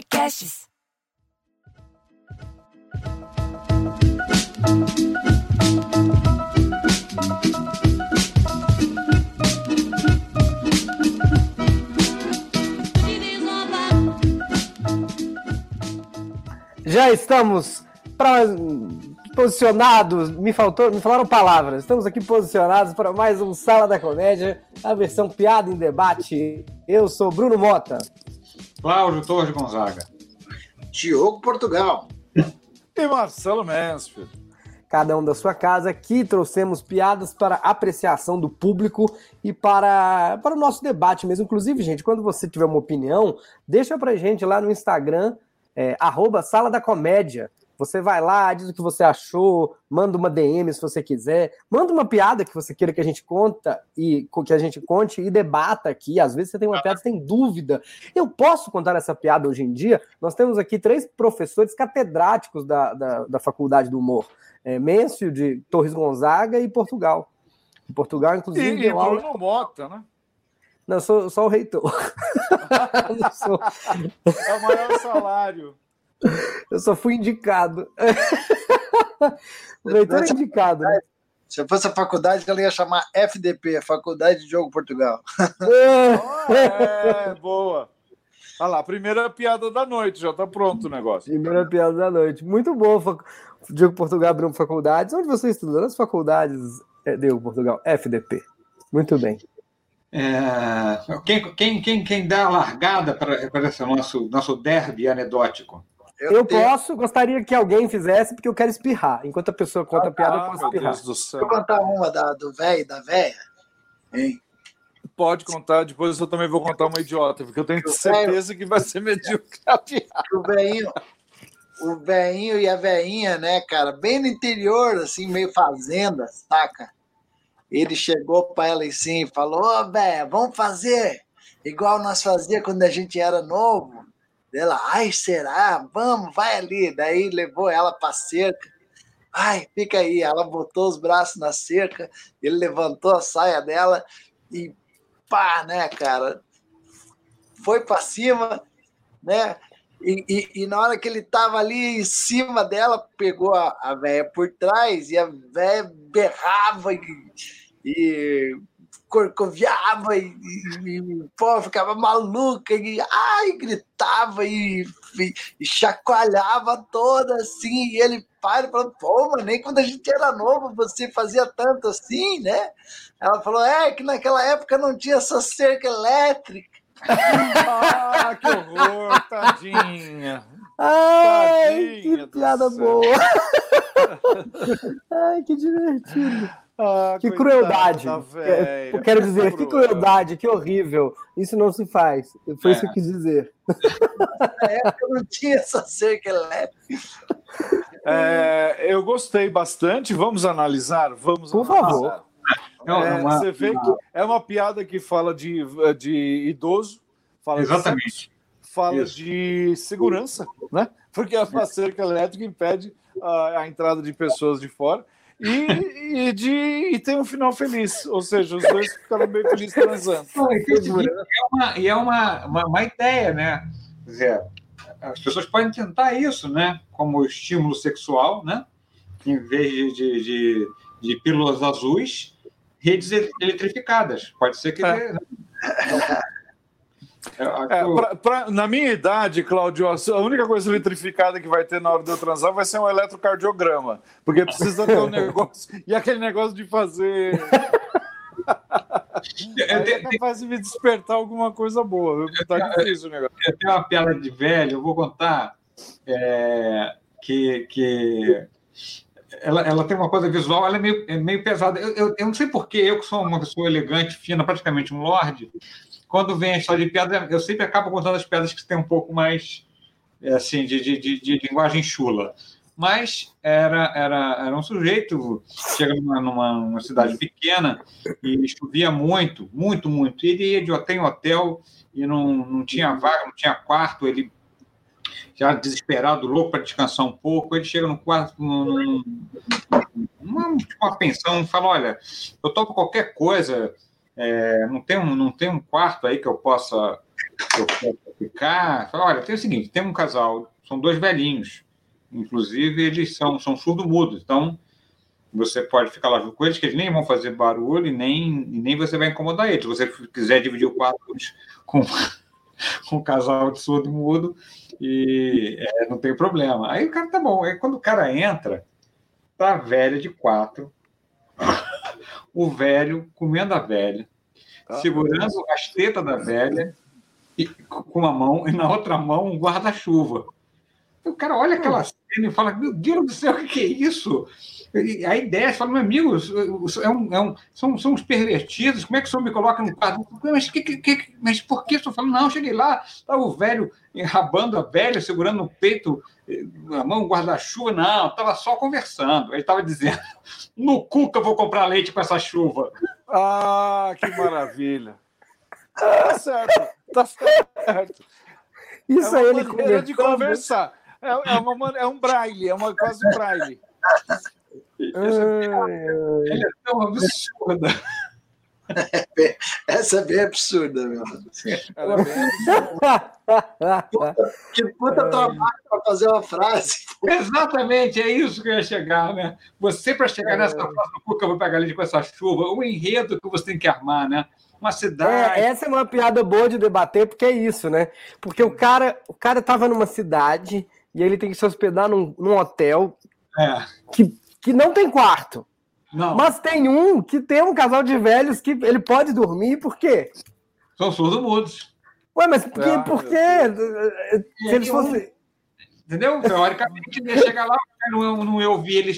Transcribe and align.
Podcasts. 0.00 0.68
Já 16.86 17.10
estamos 17.12 17.84
pra, 18.16 18.44
posicionados, 19.34 20.30
me 20.30 20.52
faltou, 20.52 20.90
me 20.90 21.00
falaram 21.00 21.26
palavras. 21.26 21.82
Estamos 21.82 22.06
aqui 22.06 22.24
posicionados 22.24 22.94
para 22.94 23.12
mais 23.12 23.40
um 23.40 23.52
Sala 23.52 23.86
da 23.86 23.98
Comédia, 23.98 24.62
a 24.82 24.94
versão 24.94 25.28
piada 25.28 25.70
em 25.70 25.76
debate. 25.76 26.64
Eu 26.88 27.06
sou 27.06 27.30
Bruno 27.30 27.58
Mota. 27.58 27.98
Cláudio 28.80 29.26
Torres 29.26 29.50
Gonzaga. 29.50 30.06
Diogo 30.90 31.40
Portugal. 31.40 32.08
E 32.96 33.06
Marcelo 33.06 33.64
Mansfield. 33.64 34.30
Cada 34.88 35.16
um 35.16 35.24
da 35.24 35.34
sua 35.34 35.54
casa, 35.54 35.90
aqui 35.90 36.24
trouxemos 36.24 36.82
piadas 36.82 37.32
para 37.32 37.56
apreciação 37.56 38.40
do 38.40 38.48
público 38.48 39.06
e 39.44 39.52
para, 39.52 40.38
para 40.42 40.56
o 40.56 40.58
nosso 40.58 40.82
debate 40.82 41.26
mesmo. 41.26 41.44
Inclusive, 41.44 41.82
gente, 41.82 42.02
quando 42.02 42.22
você 42.22 42.48
tiver 42.48 42.64
uma 42.64 42.78
opinião, 42.78 43.36
deixa 43.68 43.96
pra 43.98 44.16
gente 44.16 44.44
lá 44.44 44.60
no 44.60 44.70
Instagram, 44.70 45.36
é, 45.76 45.96
arroba 46.00 46.42
Sala 46.42 46.70
da 46.70 46.80
Comédia. 46.80 47.50
Você 47.80 48.02
vai 48.02 48.20
lá, 48.20 48.52
diz 48.52 48.68
o 48.68 48.74
que 48.74 48.82
você 48.82 49.02
achou, 49.02 49.74
manda 49.88 50.18
uma 50.18 50.28
DM 50.28 50.70
se 50.72 50.82
você 50.82 51.02
quiser, 51.02 51.54
manda 51.70 51.90
uma 51.92 52.04
piada 52.04 52.44
que 52.44 52.54
você 52.54 52.74
queira 52.74 52.92
que 52.92 53.00
a 53.00 53.04
gente 53.04 53.24
conta 53.24 53.80
e 53.96 54.28
que 54.44 54.52
a 54.52 54.58
gente 54.58 54.82
conte 54.82 55.22
e 55.22 55.30
debata 55.30 55.88
aqui. 55.88 56.20
Às 56.20 56.34
vezes 56.34 56.50
você 56.50 56.58
tem 56.58 56.68
uma 56.68 56.82
piada, 56.82 56.98
você 56.98 57.04
tem 57.04 57.18
dúvida. 57.18 57.82
Eu 58.14 58.28
posso 58.28 58.70
contar 58.70 58.94
essa 58.96 59.14
piada 59.14 59.48
hoje 59.48 59.62
em 59.62 59.72
dia? 59.72 59.98
Nós 60.20 60.34
temos 60.34 60.58
aqui 60.58 60.78
três 60.78 61.06
professores 61.06 61.74
catedráticos 61.74 62.66
da, 62.66 62.92
da, 62.92 63.24
da 63.24 63.38
Faculdade 63.38 63.88
do 63.88 63.98
Humor. 63.98 64.28
É, 64.62 64.78
Mêncio, 64.78 65.32
de 65.32 65.62
Torres 65.70 65.94
Gonzaga 65.94 66.60
e 66.60 66.68
Portugal. 66.68 67.32
Em 67.88 67.94
Portugal, 67.94 68.36
inclusive. 68.36 68.82
E, 68.82 68.86
e 68.88 68.90
aula- 68.90 69.20
Bruno 69.22 69.38
Mota, 69.38 69.88
né? 69.88 70.04
Não, 70.86 70.96
eu 70.98 71.00
sou 71.00 71.30
só 71.30 71.46
o 71.46 71.48
reitor. 71.48 71.90
sou- 73.32 73.58
É 74.26 74.54
o 74.54 74.62
maior 74.62 74.98
salário. 75.00 75.74
Eu 76.70 76.78
só 76.78 76.94
fui 76.94 77.14
indicado. 77.14 77.88
o 79.84 79.90
reitor 79.90 80.24
é 80.24 80.30
indicado, 80.30 80.82
né? 80.82 81.00
Se 81.48 81.60
eu 81.60 81.66
fosse 81.68 81.86
a 81.88 81.90
faculdade, 81.90 82.44
ela 82.48 82.60
ia 82.62 82.70
chamar 82.70 83.04
FDP, 83.12 83.82
Faculdade 83.82 84.40
de 84.40 84.48
Diogo 84.48 84.70
Portugal. 84.70 85.20
Oh, 85.60 86.52
é, 86.54 87.34
boa. 87.34 87.88
Olha 88.60 88.68
lá, 88.68 88.82
primeira 88.84 89.28
piada 89.28 89.68
da 89.70 89.84
noite, 89.84 90.20
já 90.20 90.32
tá 90.32 90.46
pronto 90.46 90.86
o 90.86 90.90
negócio. 90.90 91.32
Primeira 91.32 91.66
piada 91.66 91.96
da 91.96 92.10
noite. 92.10 92.44
Muito 92.44 92.72
boa. 92.74 93.00
Fac... 93.00 93.24
Diogo 93.68 93.96
Portugal 93.96 94.30
abriu 94.30 94.52
faculdades. 94.52 95.12
Onde 95.12 95.26
você 95.26 95.48
estuda? 95.48 95.80
Nas 95.80 95.96
faculdades 95.96 96.60
é, 97.04 97.16
Diogo 97.16 97.40
Portugal. 97.40 97.80
FDP. 97.84 98.40
Muito 98.92 99.18
bem. 99.18 99.36
É, 100.12 101.00
quem, 101.24 101.54
quem, 101.54 101.82
quem, 101.82 102.04
quem 102.04 102.28
dá 102.28 102.46
a 102.46 102.50
largada 102.50 103.14
para, 103.14 103.50
para 103.50 103.68
esse 103.68 103.84
nosso, 103.84 104.28
nosso 104.28 104.56
derby 104.56 105.08
anedótico? 105.08 105.84
Eu, 106.20 106.44
tenho- 106.44 106.62
posso, 106.62 106.94
gostaria 106.96 107.42
que 107.42 107.54
alguém 107.54 107.88
fizesse, 107.88 108.34
porque 108.34 108.48
eu 108.48 108.54
quero 108.54 108.70
espirrar. 108.70 109.24
Enquanto 109.24 109.48
a 109.48 109.52
pessoa 109.54 109.86
conta 109.86 110.08
a 110.08 110.12
piada, 110.12 110.36
eu 110.36 110.40
Ah, 110.40 110.46
posso 110.50 110.64
espirrar. 110.66 110.92
Deus 110.92 111.04
do 111.04 111.14
céu. 111.14 111.40
Vou 111.40 111.48
contar 111.48 111.80
uma 111.80 112.10
da, 112.10 112.32
do 112.34 112.52
velho 112.52 112.80
e 112.80 112.84
da 112.84 113.00
véia. 113.00 113.34
Hein? 114.12 114.40
Pode 115.16 115.44
contar, 115.44 115.84
depois 115.84 116.18
eu 116.20 116.26
também 116.26 116.48
vou 116.48 116.62
contar 116.62 116.86
uma 116.86 117.00
idiota, 117.00 117.44
porque 117.44 117.58
eu 117.60 117.64
tenho 117.64 117.86
certeza 117.88 118.54
que 118.54 118.64
vai 118.66 118.80
ser 118.80 119.00
medíocre 119.00 119.60
a 119.66 119.78
piada. 119.78 120.06
O 120.34 120.42
velhinho, 120.42 120.92
o 121.82 121.96
velhinho 121.96 122.58
e 122.60 122.68
a 122.68 122.76
veinha, 122.76 123.38
né, 123.38 123.60
cara, 123.62 123.92
bem 123.92 124.18
no 124.18 124.26
interior, 124.26 124.96
assim, 124.98 125.26
meio 125.26 125.50
fazenda, 125.52 126.26
saca? 126.26 126.90
Ele 127.70 127.94
chegou 127.94 128.44
para 128.46 128.68
ela 128.68 128.84
assim 128.84 129.24
e 129.24 129.26
falou: 129.26 129.62
Ô, 129.62 129.90
véia, 129.90 130.26
vamos 130.26 130.56
fazer 130.56 131.20
igual 131.64 131.98
nós 131.98 132.22
fazia 132.22 132.62
quando 132.62 132.82
a 132.82 132.90
gente 132.90 133.20
era 133.20 133.42
novo. 133.42 134.04
Ela, 134.54 134.80
ai, 134.92 135.12
será? 135.12 135.86
Vamos, 135.92 136.34
vai 136.34 136.56
ali. 136.58 136.94
Daí 136.94 137.30
levou 137.30 137.68
ela 137.70 137.92
para 137.92 138.12
cerca. 138.12 138.68
Ai, 139.32 139.68
fica 139.74 139.98
aí. 140.00 140.22
Ela 140.22 140.44
botou 140.44 140.88
os 140.88 140.98
braços 140.98 141.36
na 141.36 141.52
cerca, 141.52 142.10
ele 142.42 142.56
levantou 142.56 143.16
a 143.16 143.20
saia 143.22 143.60
dela 143.62 144.04
e 144.52 144.74
pá, 145.28 145.64
né, 145.64 145.88
cara? 145.88 146.42
Foi 147.64 147.80
para 147.84 148.00
cima, 148.00 148.62
né? 149.22 149.56
E, 150.02 150.24
e- 150.28 150.62
e 150.64 150.66
na 150.68 150.80
hora 150.80 150.98
que 150.98 151.08
ele 151.08 151.22
tava 151.22 151.58
ali 151.58 152.00
em 152.00 152.04
cima 152.04 152.64
dela, 152.64 152.98
pegou 153.18 153.54
a, 153.54 153.76
a 153.82 153.94
véia 153.94 154.24
por 154.24 154.50
trás 154.58 155.10
e 155.10 155.18
a 155.18 155.26
véia 155.26 155.90
berrava 156.10 156.94
e, 156.94 157.00
e 157.84 158.56
corcoviava 159.10 160.16
e, 160.16 160.32
e, 160.84 160.98
e, 160.98 161.28
pô, 161.36 161.60
ficava 161.60 161.96
maluca 161.96 162.72
e 162.72 163.00
ai, 163.00 163.52
gritava 163.58 164.44
e, 164.44 164.86
e, 165.18 165.34
e 165.58 165.66
chacoalhava 165.66 166.86
toda 166.92 167.34
assim. 167.34 167.90
E 167.90 168.00
ele 168.00 168.24
para 168.40 168.68
e 168.68 168.70
falou: 168.70 168.94
pô, 168.98 169.32
mas 169.32 169.44
nem 169.44 169.60
quando 169.60 169.78
a 169.78 169.82
gente 169.82 170.08
era 170.08 170.30
novo 170.32 170.72
você 170.74 171.10
fazia 171.10 171.44
tanto 171.44 171.88
assim, 171.88 172.38
né? 172.40 172.70
Ela 173.20 173.42
falou: 173.42 173.64
é 173.64 173.90
que 173.90 174.04
naquela 174.04 174.42
época 174.44 174.78
não 174.78 174.96
tinha 174.96 175.16
essa 175.16 175.40
cerca 175.40 175.88
elétrica. 175.88 176.78
Ah, 177.02 178.36
que 178.36 178.46
horror, 178.46 179.28
tadinha. 179.28 180.46
Ai, 180.78 182.00
Tadinha 182.00 182.00
que 182.00 182.26
piada 182.28 182.70
boa. 182.70 183.04
Ai, 185.10 185.42
que 185.42 185.56
divertido. 185.56 186.48
Ah, 186.82 187.18
Que 187.20 187.30
coitada 187.30 187.94
crueldade. 188.00 188.08
É. 188.38 188.90
Eu 188.92 189.02
quero 189.02 189.20
dizer, 189.20 189.50
que 189.54 189.66
Cruel. 189.66 189.88
crueldade, 189.88 190.36
que 190.36 190.48
horrível. 190.48 191.14
Isso 191.36 191.56
não 191.56 191.70
se 191.72 191.84
faz. 191.86 192.28
Foi 192.62 192.70
É. 192.70 192.74
isso 192.74 192.80
que 192.80 192.86
eu 192.88 192.92
quis 192.92 193.06
dizer. 193.06 193.52
Na 193.68 194.68
época 194.70 195.06
não 195.10 195.24
tinha 195.24 195.56
essa 195.56 195.82
cerca 195.84 196.30
elétrica. 196.30 197.02
É, 198.04 198.86
eu 198.88 199.02
gostei 199.02 199.50
bastante. 199.50 200.14
Vamos 200.14 200.44
analisar? 200.46 201.14
Vamos 201.14 201.50
Por 201.50 201.60
analisar. 201.70 201.90
favor. 201.90 202.24
É 202.86 202.92
uma- 202.92 203.06
É, 203.06 203.20
você 203.22 203.52
vê 203.52 203.70
que 203.72 203.94
é 204.14 204.24
uma 204.24 204.40
piada 204.40 204.84
que 204.84 204.98
fala 204.98 205.34
de, 205.34 205.64
de 205.98 206.46
idoso, 206.48 207.00
fala 207.44 207.58
de 207.62 207.66
Exatamente. 207.66 208.02
sexo, 208.10 208.30
fala 208.62 208.96
Isso. 209.02 209.16
de 209.16 209.76
segurança, 209.76 210.46
né? 210.72 210.88
Porque 211.12 211.36
a 211.36 211.44
cerca 211.66 212.02
elétrica 212.02 212.44
impede 212.44 212.94
a, 213.22 213.60
a 213.60 213.68
entrada 213.68 214.00
de 214.00 214.12
pessoas 214.14 214.60
de 214.60 214.68
fora. 214.68 215.04
E, 215.40 216.28
e, 216.28 216.32
de, 216.32 216.50
e 216.50 216.98
tem 216.98 217.16
um 217.16 217.24
final 217.24 217.52
feliz, 217.52 218.04
ou 218.06 218.20
seja, 218.20 218.56
os 218.56 218.62
dois 218.62 218.92
ficaram 218.92 219.26
bem 219.26 219.42
felizes 219.48 219.72
transando. 219.72 220.28
Não, 220.36 220.52
e, 220.52 220.64
é 220.68 221.46
uma, 221.50 221.78
e 221.78 221.88
é 221.88 221.96
uma, 221.96 222.46
uma, 222.46 222.66
uma 222.66 222.82
ideia, 222.82 223.32
né? 223.32 223.70
Quer 224.04 224.10
dizer, 224.10 224.42
as 225.00 225.18
pessoas 225.18 225.46
podem 225.46 225.70
tentar 225.70 226.12
isso, 226.12 226.48
né? 226.48 226.80
Como 226.92 227.24
estímulo 227.24 227.74
sexual, 227.74 228.44
né? 228.44 228.66
Em 229.24 229.38
vez 229.38 229.72
de, 229.72 229.92
de, 229.92 230.22
de, 230.22 230.68
de 231.00 231.20
pílulas 231.22 231.62
azuis, 231.62 232.36
redes 232.78 233.10
eletrificadas. 233.40 234.34
Pode 234.38 234.58
ser 234.58 234.72
que. 234.72 234.84
É. 234.84 234.94
dê, 234.94 235.12
né? 235.12 235.18
É, 237.38 237.44
É, 237.78 237.82
eu- 237.82 237.94
pra- 237.94 238.14
pra- 238.16 238.50
na 238.50 238.66
minha 238.66 238.92
idade, 238.92 239.42
Cláudio, 239.42 239.86
a 239.88 240.20
única 240.20 240.46
coisa 240.46 240.70
eletrificada 240.70 241.38
que 241.40 241.46
vai 241.48 241.64
ter 241.64 241.80
na 241.80 241.90
hora 241.92 242.02
de 242.02 242.10
eu 242.10 242.16
transar 242.16 242.52
vai 242.52 242.64
ser 242.64 242.78
um 242.78 242.88
eletrocardiograma. 242.88 244.00
Porque 244.24 244.44
precisa 244.44 244.86
ter 244.86 244.96
um 244.98 245.06
negócio. 245.10 245.82
E 245.86 245.94
aquele 245.94 246.18
negócio 246.18 246.54
de 246.56 246.64
fazer. 246.64 247.38
Aí 249.68 249.82
tenho- 249.84 249.96
é 249.98 250.02
capaz 250.12 250.40
de 250.40 250.46
me 250.46 250.58
despertar 250.58 251.14
alguma 251.16 251.52
coisa 251.52 251.82
boa. 251.84 252.26
viu? 252.26 252.46
Tá 252.46 252.58
difícil 252.76 253.08
o 253.08 253.12
negócio. 253.12 253.36
eu 253.46 253.56
tenho 253.58 253.72
uma 253.74 253.84
piada 253.84 254.14
de 254.14 254.30
velho, 254.30 254.72
eu 254.72 254.82
vou 254.82 254.94
contar 254.94 255.54
é, 256.06 256.94
que, 257.22 257.66
que 257.70 258.46
ela, 259.42 259.60
ela 259.62 259.84
tem 259.84 259.96
uma 259.96 260.08
coisa 260.10 260.28
visual, 260.28 260.66
ela 260.66 260.76
é 260.76 260.80
meio, 260.80 261.04
é 261.08 261.16
meio 261.18 261.44
pesada. 261.44 261.78
Eu, 261.80 261.94
eu, 261.94 262.14
eu 262.18 262.26
não 262.26 262.34
sei 262.34 262.46
porquê, 262.46 262.78
eu 262.78 262.98
que 262.98 263.06
sou 263.06 263.22
uma 263.26 263.38
pessoa 263.40 263.66
elegante, 263.66 264.16
fina, 264.16 264.44
praticamente 264.44 264.92
um 264.94 265.02
lorde, 265.02 265.50
quando 266.10 266.36
vem 266.36 266.54
a 266.54 266.58
história 266.58 266.84
de 266.84 266.90
piada, 266.90 267.28
eu 267.30 267.38
sempre 267.38 267.64
acabo 267.64 267.88
contando 267.88 268.16
as 268.16 268.24
piadas 268.26 268.52
que 268.52 268.66
têm 268.66 268.76
um 268.76 268.82
pouco 268.82 269.14
mais 269.14 269.64
é, 270.20 270.34
assim, 270.34 270.66
de, 270.66 270.80
de, 270.82 270.98
de, 270.98 271.20
de 271.20 271.38
linguagem 271.48 271.84
chula. 271.84 272.34
Mas 272.76 273.32
era, 273.42 273.92
era, 273.94 274.46
era 274.46 274.58
um 274.58 274.62
sujeito, 274.62 275.40
chega 275.76 275.94
numa, 275.94 276.20
numa, 276.20 276.52
numa 276.52 276.80
cidade 276.80 277.16
pequena 277.16 277.80
e 278.22 278.48
chovia 278.48 278.90
muito, 278.90 279.48
muito, 279.52 279.88
muito. 279.88 280.26
Ele 280.26 280.52
ia 280.52 280.64
de 280.64 280.72
hotel 280.72 280.96
em 280.96 281.00
hotel 281.00 281.62
e 281.94 282.04
não, 282.06 282.34
não 282.34 282.64
tinha 282.64 282.92
vaga, 282.94 283.26
não 283.26 283.34
tinha 283.36 283.54
quarto. 283.54 284.08
Ele, 284.08 284.32
já 285.36 285.54
desesperado, 285.54 286.26
louco 286.26 286.50
para 286.50 286.62
descansar 286.62 287.06
um 287.06 287.12
pouco, 287.12 287.54
ele 287.54 287.64
chega 287.64 287.86
no 287.86 287.98
quarto, 287.98 288.34
num, 288.42 288.64
num- 288.64 289.04
numa, 290.20 290.56
tipo, 290.56 290.74
uma 290.82 290.96
pensão, 290.96 291.46
fala: 291.46 291.68
Olha, 291.68 291.98
eu 292.42 292.50
topo 292.50 292.74
qualquer 292.74 293.14
coisa, 293.14 293.74
é, 294.20 294.66
não, 294.66 294.80
tem 294.80 294.98
um, 294.98 295.16
não 295.16 295.32
tem 295.32 295.48
um 295.48 295.60
quarto 295.60 296.06
aí 296.06 296.18
que 296.18 296.28
eu 296.28 296.34
possa 296.34 297.00
eu 297.58 297.66
quero 297.66 297.98
ficar. 298.18 298.90
Fala, 298.90 299.06
Olha, 299.06 299.22
tem 299.22 299.34
o 299.34 299.38
seguinte: 299.38 299.70
tem 299.70 299.82
um 299.82 299.92
casal, 299.92 300.52
são 300.66 300.78
dois 300.78 300.98
velhinhos. 300.98 301.64
Inclusive, 302.12 302.82
eles 302.82 303.16
são, 303.16 303.38
são 303.38 303.56
surdo-mudos. 303.56 304.22
Então, 304.22 304.58
você 305.32 305.62
pode 305.62 305.90
ficar 305.90 306.08
lá 306.08 306.20
junto 306.20 306.34
com 306.34 306.44
eles, 306.44 306.58
que 306.58 306.66
eles 306.66 306.76
nem 306.76 306.92
vão 306.92 307.04
fazer 307.04 307.30
barulho 307.30 307.86
e 307.86 307.96
nem, 307.96 308.44
nem 308.46 308.76
você 308.76 308.98
vai 308.98 309.08
incomodar 309.08 309.48
eles. 309.48 309.62
Se 309.62 309.68
você 309.68 309.86
quiser 310.08 310.40
dividir 310.40 310.66
o 310.66 310.74
quarto 310.74 310.98
com, 311.64 311.80
com 312.88 312.96
um 312.96 313.02
casal 313.02 313.50
de 313.52 313.60
surdo-mudo, 313.60 314.36
e 314.80 315.56
é, 315.60 315.88
não 315.88 315.98
tem 315.98 316.16
problema. 316.16 316.70
Aí 316.72 316.86
o 316.86 316.90
cara 316.90 317.10
tá 317.10 317.20
bom. 317.20 317.44
Aí 317.44 317.56
quando 317.56 317.74
o 317.74 317.80
cara 317.80 318.12
entra, 318.12 318.66
tá 319.36 319.56
velha 319.56 320.00
de 320.00 320.08
quatro, 320.08 320.72
o 322.34 322.50
velho 322.50 323.08
comendo 323.14 323.54
a 323.54 323.60
velha, 323.60 324.08
segurando 324.80 325.44
as 325.50 325.68
tetas 325.68 326.04
da 326.04 326.16
velha 326.16 326.76
e, 327.36 327.46
com 327.46 327.98
uma 327.98 328.12
mão 328.12 328.46
e 328.46 328.52
na 328.52 328.68
outra 328.70 328.98
mão 328.98 329.26
um 329.26 329.38
guarda-chuva. 329.38 330.26
O 331.04 331.14
cara 331.14 331.36
olha 331.36 331.56
aquela 331.56 331.82
cena 331.82 332.28
e 332.28 332.30
fala: 332.30 332.54
Meu 332.54 332.72
Deus 332.72 333.06
do 333.06 333.12
céu, 333.12 333.32
o 333.32 333.46
que, 333.46 333.60
é 333.60 333.64
isso? 333.64 334.28
E 334.72 335.04
aí 335.04 335.28
desce, 335.28 335.58
fala, 335.58 335.72
meu 335.72 335.80
amigo, 335.80 336.16
é 336.80 336.88
um, 336.88 337.12
é 337.12 337.20
um, 337.20 337.34
são, 337.52 337.76
são 337.76 337.92
uns 337.92 338.02
pervertidos, 338.02 338.84
como 338.84 338.96
é 338.96 339.00
que 339.00 339.08
o 339.08 339.10
senhor 339.10 339.22
me 339.22 339.32
coloca 339.32 339.62
no 339.62 339.74
quadro? 339.74 340.06
Mas, 340.22 340.48
que, 340.48 340.62
que, 340.62 341.14
mas 341.20 341.40
por 341.40 341.64
que 341.64 341.74
o 341.76 341.82
senhor 341.82 341.92
fala? 341.92 342.06
Não, 342.06 342.30
cheguei 342.30 342.52
lá, 342.52 342.84
estava 342.86 343.20
o 343.20 343.32
velho 343.32 343.72
enrabando 343.92 344.56
a 344.56 344.62
velha, 344.62 345.00
segurando 345.00 345.38
no 345.38 345.48
peito, 345.48 346.00
a 346.72 346.84
mão, 346.84 347.08
guarda-chuva, 347.08 347.72
não, 347.72 348.06
estava 348.06 348.34
só 348.36 348.54
conversando. 348.54 349.32
Ele 349.32 349.40
estava 349.40 349.62
dizendo, 349.62 349.98
no 350.56 350.84
cu 350.84 351.10
que 351.10 351.18
eu 351.18 351.24
vou 351.24 351.34
comprar 351.34 351.66
leite 351.66 351.90
com 351.90 352.00
essa 352.00 352.18
chuva. 352.18 352.70
Ah, 353.12 353.94
que 353.98 354.08
maravilha. 354.16 354.96
Tá 355.76 356.18
certo, 356.18 356.68
tá 356.92 357.06
certo. 357.06 358.04
Isso 358.88 359.16
é 359.16 359.20
aí 359.20 359.26
ele 359.26 359.44
maneira 359.44 359.82
de 359.82 359.94
conversar. 359.94 360.72
É, 361.00 361.08
é, 361.08 361.38
uma, 361.38 361.78
é 361.78 361.86
um 361.86 361.98
braille, 361.98 362.48
é 362.48 362.54
uma 362.54 362.74
quase 362.74 363.06
um 363.06 363.10
braille. 363.10 363.60
Ela 364.94 365.70
é 365.70 366.48
tão 366.64 366.82
absurda. 366.82 367.68
Essa 369.66 370.00
é 370.00 370.04
bem 370.04 370.20
absurda, 370.20 370.86
meu. 370.86 371.02
Ela 371.76 371.94
é 371.94 372.04
bem 372.04 372.14
absurda. 373.60 374.32
que 374.52 374.64
puta 374.74 375.08
trabalho 375.08 375.38
para 375.68 375.80
fazer 375.86 376.08
uma 376.08 376.22
frase. 376.22 376.76
Exatamente, 377.04 378.00
é 378.00 378.10
isso 378.10 378.42
que 378.42 378.48
eu 378.48 378.54
ia 378.54 378.62
chegar, 378.62 379.14
né? 379.14 379.36
Você, 379.58 379.94
para 379.94 380.08
chegar 380.08 380.36
nessa 380.36 380.56
frase 380.56 380.92
do 380.94 381.00
Cuca, 381.04 381.24
eu 381.24 381.28
vou 381.30 381.38
pegar 381.38 381.56
ali 381.58 381.74
com 381.74 381.82
essa 381.82 382.02
chuva, 382.02 382.44
o 382.44 382.62
enredo 382.62 383.20
que 383.20 383.28
você 383.28 383.44
tem 383.44 383.58
que 383.58 383.68
armar, 383.68 384.08
né? 384.08 384.26
Uma 384.60 384.72
cidade. 384.72 385.40
É, 385.40 385.44
essa 385.44 385.66
é 385.66 385.68
uma 385.68 385.86
piada 385.86 386.22
boa 386.22 386.48
de 386.48 386.58
debater, 386.58 387.06
porque 387.06 387.24
é 387.24 387.30
isso, 387.30 387.70
né? 387.70 387.88
Porque 388.20 388.42
o 388.42 388.50
cara, 388.50 389.00
o 389.08 389.14
cara 389.14 389.40
tava 389.40 389.66
numa 389.68 389.86
cidade 389.86 390.66
e 390.94 391.02
ele 391.02 391.16
tem 391.16 391.30
que 391.30 391.36
se 391.36 391.46
hospedar 391.46 391.88
num, 391.88 392.14
num 392.18 392.36
hotel 392.36 392.98
é. 393.38 393.64
que 393.92 394.20
que 394.40 394.52
não 394.52 394.72
tem 394.72 394.90
quarto. 394.90 395.46
Não. 395.92 396.14
Mas 396.14 396.38
tem 396.38 396.68
um 396.68 397.02
que 397.02 397.20
tem 397.20 397.42
um 397.42 397.54
casal 397.54 397.82
de 397.82 397.96
velhos 397.98 398.40
que 398.40 398.50
ele 398.50 398.78
pode 398.78 399.12
dormir, 399.12 399.56
por 399.58 399.76
quê? 399.76 400.10
São 400.78 400.92
surdo-mudos. 400.92 401.74
Ué, 402.16 402.26
mas 402.26 402.44
por, 402.44 402.62
ah, 402.62 402.78
por 402.80 403.04
quê? 403.04 403.16
Se 404.48 404.54
eles 404.54 404.68
fossem. 404.68 405.10
Entendeu? 405.86 406.20
Teoricamente, 406.20 407.00
ele 407.00 407.10
ia 407.10 407.18
chegar 407.18 407.46
lá, 407.46 407.56
não, 407.90 408.24
não 408.24 408.40
eu 408.40 408.62
vi 408.62 408.76
ele, 408.76 408.92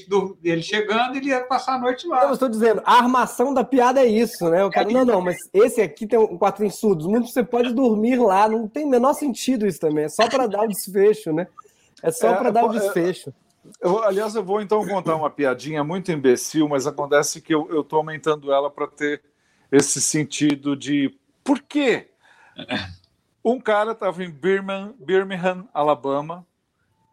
ele 0.44 0.62
chegando, 0.62 1.16
ele 1.16 1.28
ia 1.28 1.40
passar 1.40 1.76
a 1.76 1.78
noite 1.78 2.06
lá. 2.06 2.24
Eu 2.24 2.34
estou 2.34 2.50
dizendo, 2.50 2.82
a 2.84 2.98
armação 2.98 3.54
da 3.54 3.64
piada 3.64 4.02
é 4.02 4.06
isso, 4.06 4.50
né? 4.50 4.62
O 4.62 4.70
cara, 4.70 4.90
não, 4.90 5.02
não, 5.02 5.20
mas 5.22 5.38
esse 5.54 5.80
aqui 5.80 6.06
tem 6.06 6.18
um 6.18 6.36
quatro 6.36 6.62
em 6.66 6.70
surdos, 6.70 7.06
muito 7.06 7.28
você 7.28 7.42
pode 7.42 7.72
dormir 7.72 8.16
lá, 8.16 8.46
não 8.46 8.68
tem 8.68 8.84
o 8.84 8.90
menor 8.90 9.14
sentido 9.14 9.66
isso 9.66 9.80
também, 9.80 10.04
é 10.04 10.08
só 10.10 10.28
para 10.28 10.46
dar 10.46 10.64
o 10.64 10.68
desfecho, 10.68 11.32
né? 11.32 11.46
É 12.02 12.10
só 12.10 12.32
é, 12.32 12.34
para 12.34 12.50
dar 12.50 12.64
o 12.66 12.68
desfecho. 12.68 13.32
Eu, 13.80 14.02
aliás, 14.02 14.34
eu 14.34 14.42
vou 14.42 14.60
então 14.60 14.86
contar 14.86 15.14
uma 15.14 15.30
piadinha 15.30 15.84
muito 15.84 16.10
imbecil, 16.10 16.68
mas 16.68 16.86
acontece 16.86 17.40
que 17.40 17.54
eu 17.54 17.80
estou 17.80 17.98
aumentando 17.98 18.52
ela 18.52 18.70
para 18.70 18.86
ter 18.86 19.22
esse 19.70 20.00
sentido 20.00 20.76
de 20.76 21.16
por 21.44 21.60
quê? 21.60 22.10
Um 23.44 23.60
cara 23.60 23.90
estava 23.90 24.22
em 24.22 24.30
Birmingham, 24.30 24.94
Birmingham, 25.00 25.68
Alabama, 25.74 26.46